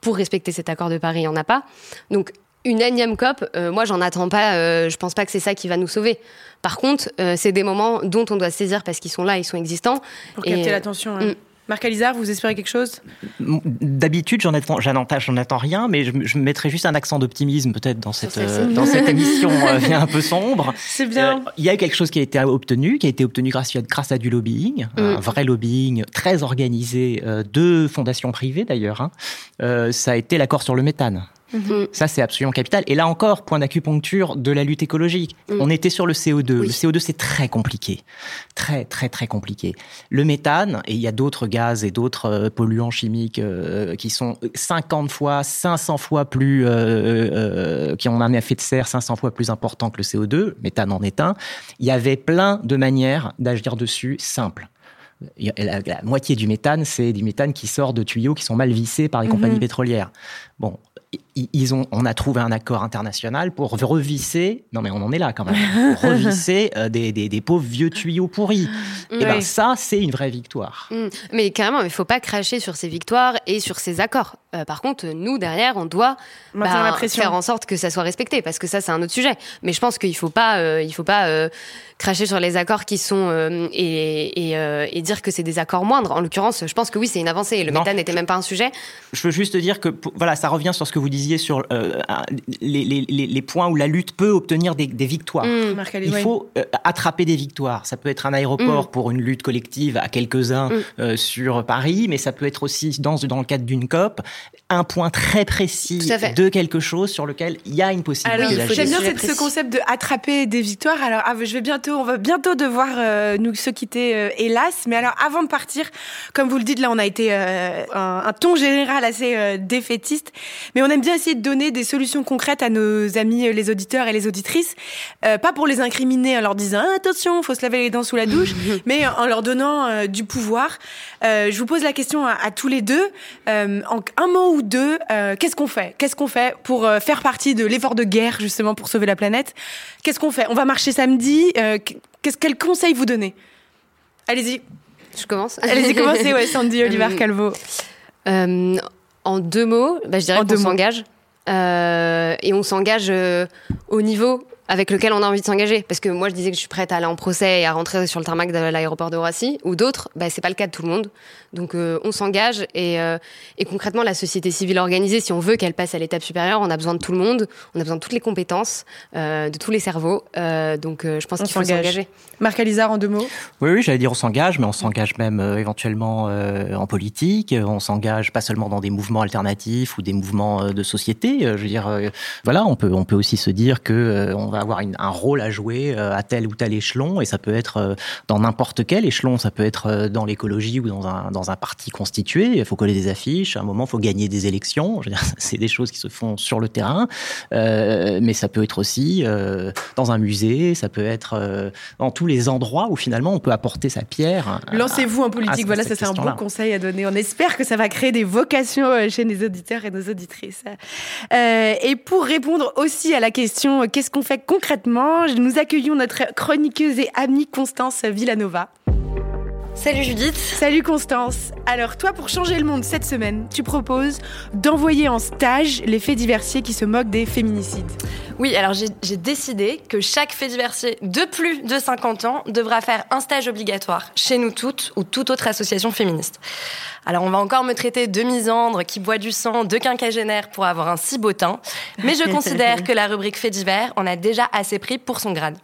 [0.02, 1.62] pour respecter cet accord de Paris, il y en a pas.
[2.10, 2.32] Donc
[2.68, 4.54] une énième COP, euh, moi j'en attends pas.
[4.54, 6.18] euh, je pense pas que c'est ça qui va nous sauver.
[6.62, 9.38] Par contre, euh, c'est des moments dont on doit se saisir parce qu'ils sont là,
[9.38, 10.00] ils sont existants.
[10.34, 11.16] Pour Et, capter euh, l'attention.
[11.16, 11.24] hein.
[11.26, 11.34] mm.
[11.68, 13.02] Marc Alizard, vous espérez quelque chose?
[13.40, 17.18] D'habitude, j'en attends, j'en attends, j'en attends rien, mais je, je mettrais juste un accent
[17.18, 20.72] d'optimisme peut-être dans cette, euh, dans cette émission euh, un peu sombre.
[20.78, 21.36] C'est bien.
[21.46, 23.76] Euh, Il y a quelque chose qui a été obtenu, qui a été obtenu grâce,
[23.76, 29.02] à- grâce à du lobbying, un vrai lobbying très organisé euh, de fondations privées d'ailleurs.
[29.02, 29.10] hein.
[29.62, 31.24] Euh, ça a été l'accord sur le méthane.
[31.52, 31.86] Mm.
[31.92, 32.84] Ça, c'est absolument capital.
[32.86, 35.36] Et là encore, point d'acupuncture de la lutte écologique.
[35.48, 36.52] On était sur le CO2.
[36.52, 36.66] Oui.
[36.66, 38.02] Le CO2, c'est très compliqué.
[38.54, 39.74] Très, très, très compliqué.
[40.10, 44.10] Le méthane, et il y a d'autres gaz et d'autres euh, polluants chimiques euh, qui
[44.10, 49.16] sont 50 fois, 500 fois plus, euh, euh, qui ont un effet de serre 500
[49.16, 50.54] fois plus important que le CO2.
[50.62, 51.34] Méthane en est un.
[51.78, 54.68] Il y avait plein de manières d'agir dessus simples.
[55.36, 58.70] La, la moitié du méthane, c'est du méthane qui sort de tuyaux qui sont mal
[58.70, 60.12] vissés par les compagnies pétrolières.
[60.58, 60.78] Bon,
[61.52, 65.18] ils ont, on a trouvé un accord international pour revisser, non mais on en est
[65.18, 65.54] là quand même,
[66.00, 68.68] pour revisser euh, des, des, des pauvres vieux tuyaux pourris.
[69.12, 69.42] Et ben Oui.
[69.42, 70.88] ça, c'est une vraie victoire.
[70.90, 71.06] Mm.
[71.32, 74.36] Mais carrément, il ne faut pas cracher sur ces victoires et sur ces accords.
[74.54, 76.16] Euh, par contre, nous, derrière, on doit
[76.54, 79.34] bah, faire en sorte que ça soit respecté, parce que ça, c'est un autre sujet.
[79.62, 81.48] Mais je pense qu'il ne faut pas, euh, il faut pas euh,
[81.98, 85.58] cracher sur les accords qui sont euh, et, et, euh, et dire que c'est des
[85.58, 86.12] accords moindres.
[86.12, 87.62] En l'occurrence, je pense que oui, c'est une avancée.
[87.62, 87.80] Le Non.
[87.80, 88.72] méthane n'était même pas un sujet.
[89.12, 92.00] Je veux juste dire que voilà, ça revient sur ce que vous disiez sur euh,
[92.60, 95.44] les, les, les, les points où la lutte peut obtenir des, des victoires.
[95.46, 95.74] Mm.
[95.74, 97.86] Marc Il faut euh, attraper des victoires.
[97.86, 100.82] Ça peut être un aéroport pour une lutte collective à quelques-uns Mm.
[101.00, 104.20] euh, sur Paris, mais ça peut être aussi dans, dans le cadre d'une COP,
[104.70, 108.72] un point très précis de quelque chose sur lequel il y a une possibilité Alors,
[108.72, 111.02] j'aime bien cette- ce concept de attraper des victoires.
[111.02, 114.84] Alors, ah, je vais bientôt, on va bientôt devoir euh, nous se quitter, euh, hélas.
[114.86, 115.84] Mais alors, avant de partir,
[116.34, 119.56] comme vous le dites, là, on a été euh, un, un ton général assez euh,
[119.58, 120.32] défaitiste,
[120.74, 123.70] mais on aime bien essayer de donner des solutions concrètes à nos amis, euh, les
[123.70, 124.74] auditeurs et les auditrices,
[125.24, 128.04] Euh, pas pour les incriminer en leur disant ah, attention, faut se laver les dents
[128.04, 128.50] sous la douche,
[128.86, 130.78] mais en leur donnant euh, du pouvoir.
[131.24, 133.08] Euh, je vous pose la question à, à tous les deux,
[133.48, 135.94] euh, en un mot ou deux, euh, qu'est-ce qu'on fait?
[135.98, 139.16] Qu'est-ce qu'on fait pour euh, faire partie de l'effort de guerre justement pour sauver la
[139.16, 139.54] planète?
[140.02, 140.46] Qu'est-ce qu'on fait?
[140.48, 141.52] On va marcher samedi.
[141.58, 141.78] euh,
[142.22, 143.34] qu'est-ce quel conseil vous donnez?
[144.28, 144.60] Allez-y,
[145.18, 145.58] Je commence.
[145.62, 147.52] allez-y, commencez, ouais, Sandy Oliver Calvo.
[148.28, 148.76] Euh,
[149.28, 151.04] en deux mots, bah, je dirais qu'on s'engage.
[151.48, 153.46] Euh, et on s'engage euh,
[153.88, 155.82] au niveau avec lequel on a envie de s'engager.
[155.82, 157.72] Parce que moi, je disais que je suis prête à aller en procès et à
[157.72, 159.58] rentrer sur le tarmac de l'aéroport de Roissy.
[159.64, 161.10] Ou d'autres, bah, c'est pas le cas de tout le monde.
[161.52, 162.66] Donc, euh, on s'engage.
[162.74, 163.18] Et, euh,
[163.56, 166.70] et concrètement, la société civile organisée, si on veut qu'elle passe à l'étape supérieure, on
[166.70, 167.46] a besoin de tout le monde.
[167.74, 168.84] On a besoin de toutes les compétences,
[169.16, 170.24] euh, de tous les cerveaux.
[170.36, 171.84] Euh, donc, euh, je pense On qu'il faut s'engage.
[171.86, 172.08] s'engager.
[172.40, 173.26] Marc Alizard en deux mots.
[173.60, 177.54] Oui, oui, j'allais dire on s'engage, mais on s'engage même euh, éventuellement euh, en politique.
[177.58, 181.46] On s'engage pas seulement dans des mouvements alternatifs ou des mouvements euh, de société.
[181.46, 182.08] Euh, je veux dire, euh,
[182.44, 185.08] voilà, on peut on peut aussi se dire que euh, on va avoir une- un
[185.08, 187.94] rôle à jouer euh, à tel ou tel échelon, et ça peut être euh,
[188.28, 189.38] dans n'importe quel échelon.
[189.38, 192.58] Ça peut être euh, dans l'écologie ou dans un dans un parti constitué.
[192.58, 193.56] Il faut coller des affiches.
[193.56, 195.00] À un moment, il faut gagner des élections.
[195.38, 197.08] C'est des choses qui se font sur le terrain,
[197.52, 200.74] Euh, mais ça peut être aussi euh, dans un musée.
[200.74, 204.60] Ça peut être euh, dans tous les endroits où finalement on peut apporter sa pierre.
[204.72, 205.64] Lancez-vous en politique.
[205.64, 207.06] à voilà, ça c'est un bon conseil à donner.
[207.06, 210.64] On espère que ça va créer des vocations euh, chez nos auditeurs et nos auditrices.
[211.32, 216.98] Et pour répondre aussi à la question qu'est-ce qu'on fait concrètement, nous accueillons notre chroniqueuse
[216.98, 218.70] et amie Constance Villanova.
[219.78, 220.34] Salut Judith.
[220.34, 221.52] Salut Constance.
[221.64, 224.18] Alors toi, pour changer le monde cette semaine, tu proposes
[224.52, 227.90] d'envoyer en stage les faits diversiers qui se moquent des féminicides.
[228.40, 233.04] Oui, alors j'ai décidé que chaque fait diversier de plus de 50 ans devra faire
[233.12, 236.40] un stage obligatoire chez nous toutes ou toute autre association féministe.
[237.06, 240.64] Alors on va encore me traiter de misandre qui boit du sang, de quinquagénaire pour
[240.64, 241.60] avoir un si beau teint,
[242.02, 245.32] mais je considère que la rubrique fait divers en a déjà assez pris pour son
[245.32, 245.56] grade.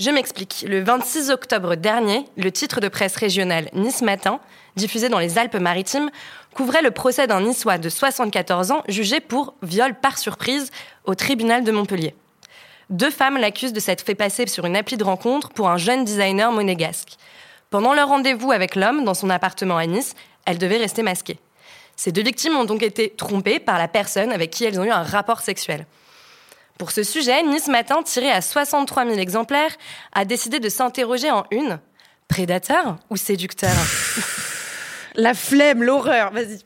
[0.00, 0.64] Je m'explique.
[0.68, 4.40] Le 26 octobre dernier, le titre de presse régional Nice Matin,
[4.74, 6.10] diffusé dans les Alpes-Maritimes,
[6.52, 10.72] couvrait le procès d'un Niçois de 74 ans jugé pour viol par surprise
[11.04, 12.16] au tribunal de Montpellier.
[12.90, 16.04] Deux femmes l'accusent de s'être fait passer sur une appli de rencontre pour un jeune
[16.04, 17.16] designer monégasque.
[17.70, 21.38] Pendant leur rendez-vous avec l'homme dans son appartement à Nice, elles devaient rester masquées.
[21.94, 24.90] Ces deux victimes ont donc été trompées par la personne avec qui elles ont eu
[24.90, 25.86] un rapport sexuel.
[26.78, 29.70] Pour ce sujet, Nice Matin, tiré à 63 000 exemplaires,
[30.12, 31.78] a décidé de s'interroger en une.
[32.26, 33.70] Prédateur ou séducteur?
[35.16, 36.58] La flemme, l'horreur, vas-y.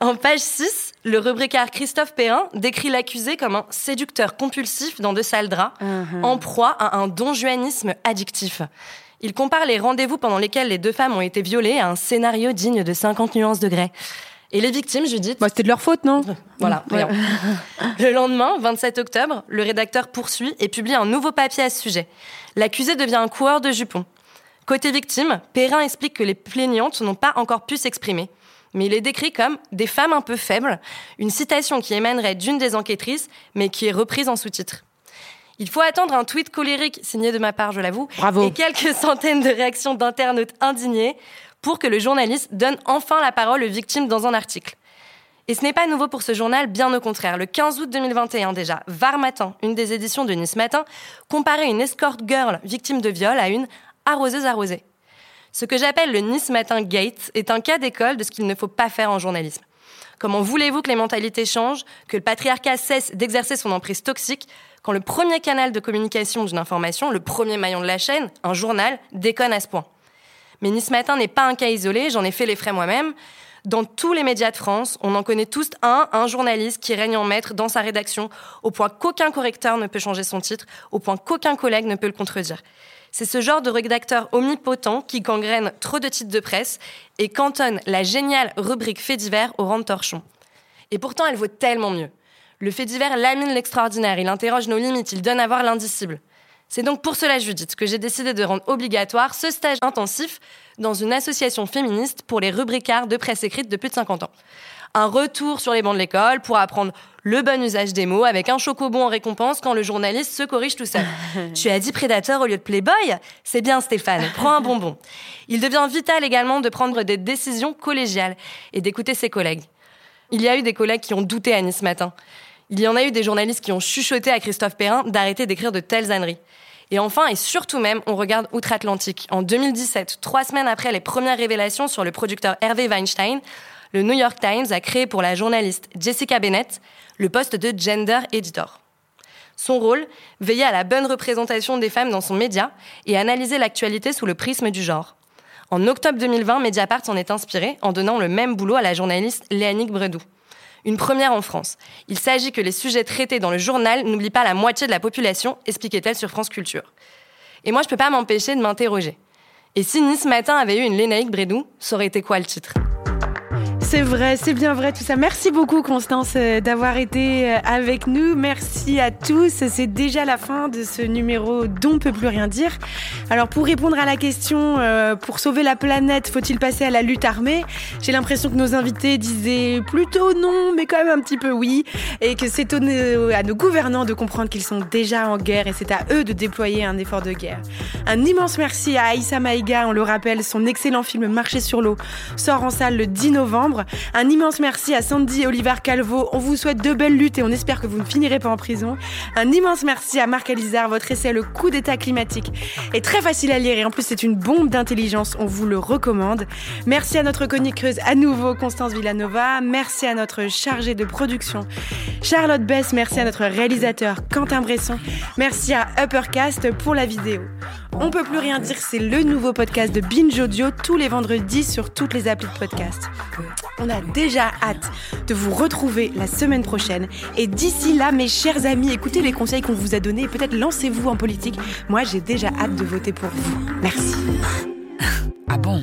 [0.00, 5.22] En page 6, le rubricaire Christophe Perrin décrit l'accusé comme un séducteur compulsif dans de
[5.22, 6.22] sales draps, uh-huh.
[6.22, 8.60] en proie à un donjuanisme addictif.
[9.22, 12.52] Il compare les rendez-vous pendant lesquels les deux femmes ont été violées à un scénario
[12.52, 13.90] digne de 50 nuances de grès.
[14.54, 16.20] Et les victimes, Judith bah, C'était de leur faute, non
[16.60, 16.84] Voilà,
[17.98, 22.06] Le lendemain, 27 octobre, le rédacteur poursuit et publie un nouveau papier à ce sujet.
[22.54, 24.04] L'accusé devient un coureur de jupons.
[24.64, 28.30] Côté victime, Perrin explique que les plaignantes n'ont pas encore pu s'exprimer.
[28.74, 30.80] Mais il est décrit comme des femmes un peu faibles,
[31.18, 34.84] une citation qui émanerait d'une des enquêtrices, mais qui est reprise en sous-titre.
[35.58, 38.08] Il faut attendre un tweet colérique signé de ma part, je l'avoue,
[38.42, 41.16] et quelques centaines de réactions d'internautes indignés
[41.64, 44.76] pour que le journaliste donne enfin la parole aux victimes dans un article.
[45.48, 47.38] Et ce n'est pas nouveau pour ce journal, bien au contraire.
[47.38, 50.84] Le 15 août 2021 déjà, Var Matin, une des éditions de Nice Matin,
[51.30, 53.66] comparait une escort girl victime de viol à une
[54.04, 54.84] arroseuse arrosée.
[55.52, 58.54] Ce que j'appelle le Nice Matin Gate est un cas d'école de ce qu'il ne
[58.54, 59.62] faut pas faire en journalisme.
[60.18, 64.48] Comment voulez-vous que les mentalités changent, que le patriarcat cesse d'exercer son emprise toxique
[64.82, 68.52] quand le premier canal de communication d'une information, le premier maillon de la chaîne, un
[68.52, 69.86] journal, déconne à ce point?
[70.64, 73.12] Mais Nice Matin n'est pas un cas isolé, j'en ai fait les frais moi-même.
[73.66, 77.18] Dans tous les médias de France, on en connaît tous un, un journaliste qui règne
[77.18, 78.30] en maître dans sa rédaction,
[78.62, 82.06] au point qu'aucun correcteur ne peut changer son titre, au point qu'aucun collègue ne peut
[82.06, 82.62] le contredire.
[83.12, 86.78] C'est ce genre de rédacteur omnipotent qui gangrène trop de titres de presse
[87.18, 90.22] et cantonne la géniale rubrique fait divers au rang de torchon.
[90.90, 92.08] Et pourtant, elle vaut tellement mieux.
[92.58, 96.20] Le fait divers lamine l'extraordinaire, il interroge nos limites, il donne à voir l'indicible.
[96.68, 100.40] C'est donc pour cela, Judith, que j'ai décidé de rendre obligatoire ce stage intensif
[100.78, 104.30] dans une association féministe pour les rubricards de presse écrite de plus de 50 ans.
[104.94, 106.92] Un retour sur les bancs de l'école pour apprendre
[107.24, 110.76] le bon usage des mots avec un chocobon en récompense quand le journaliste se corrige
[110.76, 111.04] tout seul.
[111.54, 113.16] tu as dit prédateur au lieu de playboy?
[113.42, 114.96] C'est bien Stéphane, prends un bonbon.
[115.48, 118.36] Il devient vital également de prendre des décisions collégiales
[118.72, 119.62] et d'écouter ses collègues.
[120.30, 122.12] Il y a eu des collègues qui ont douté à Nice matin.
[122.70, 125.72] Il y en a eu des journalistes qui ont chuchoté à Christophe Perrin d'arrêter d'écrire
[125.72, 126.38] de telles âneries.
[126.90, 129.26] Et enfin, et surtout même, on regarde outre-Atlantique.
[129.30, 133.40] En 2017, trois semaines après les premières révélations sur le producteur Hervé Weinstein,
[133.92, 136.80] le New York Times a créé pour la journaliste Jessica Bennett
[137.16, 138.80] le poste de Gender Editor.
[139.56, 140.06] Son rôle,
[140.40, 142.72] veiller à la bonne représentation des femmes dans son média
[143.06, 145.16] et analyser l'actualité sous le prisme du genre.
[145.70, 149.44] En octobre 2020, Mediapart s'en est inspiré en donnant le même boulot à la journaliste
[149.50, 150.20] Léanique Bredou
[150.84, 151.76] une première en France.
[152.08, 155.00] Il s'agit que les sujets traités dans le journal n'oublient pas la moitié de la
[155.00, 156.92] population, expliquait-elle sur France Culture.
[157.64, 159.18] Et moi, je peux pas m'empêcher de m'interroger.
[159.74, 162.74] Et si Nice Matin avait eu une Lénaïque Brédou, ça aurait été quoi le titre?
[163.84, 165.16] C'est vrai, c'est bien vrai tout ça.
[165.16, 168.34] Merci beaucoup Constance euh, d'avoir été euh, avec nous.
[168.34, 169.50] Merci à tous.
[169.50, 172.70] C'est déjà la fin de ce numéro dont peut plus rien dire.
[173.30, 177.02] Alors pour répondre à la question, euh, pour sauver la planète, faut-il passer à la
[177.02, 177.64] lutte armée?
[178.00, 181.84] J'ai l'impression que nos invités disaient plutôt non, mais quand même un petit peu oui,
[182.20, 185.92] et que c'est à nos gouvernants de comprendre qu'ils sont déjà en guerre et c'est
[185.92, 187.60] à eux de déployer un effort de guerre.
[188.06, 191.96] Un immense merci à Aïssa Maïga, on le rappelle, son excellent film Marcher sur l'eau
[192.36, 193.73] sort en salle le 10 novembre.
[194.14, 196.28] Un immense merci à Sandy et Oliver Calvo.
[196.32, 198.56] On vous souhaite de belles luttes et on espère que vous ne finirez pas en
[198.56, 198.96] prison.
[199.36, 200.88] Un immense merci à Marc Alizard.
[200.88, 202.52] Votre essai Le coup d'état climatique
[202.92, 205.36] est très facile à lire et en plus c'est une bombe d'intelligence.
[205.38, 206.46] On vous le recommande.
[206.86, 209.60] Merci à notre chroniqueuse à nouveau Constance Villanova.
[209.60, 211.66] Merci à notre chargée de production
[212.22, 212.92] Charlotte Bess.
[212.92, 214.98] Merci à notre réalisateur Quentin Bresson.
[215.36, 217.42] Merci à Uppercast pour la vidéo.
[218.00, 221.62] On peut plus rien dire, c'est le nouveau podcast de Binge Audio tous les vendredis
[221.62, 223.08] sur toutes les applis de podcast.
[223.78, 224.90] On a déjà hâte
[225.26, 227.08] de vous retrouver la semaine prochaine.
[227.36, 230.54] Et d'ici là, mes chers amis, écoutez les conseils qu'on vous a donnés et peut-être
[230.54, 231.58] lancez-vous en politique.
[231.88, 233.58] Moi, j'ai déjà hâte de voter pour vous.
[233.82, 234.14] Merci.
[235.48, 235.82] Ah bon?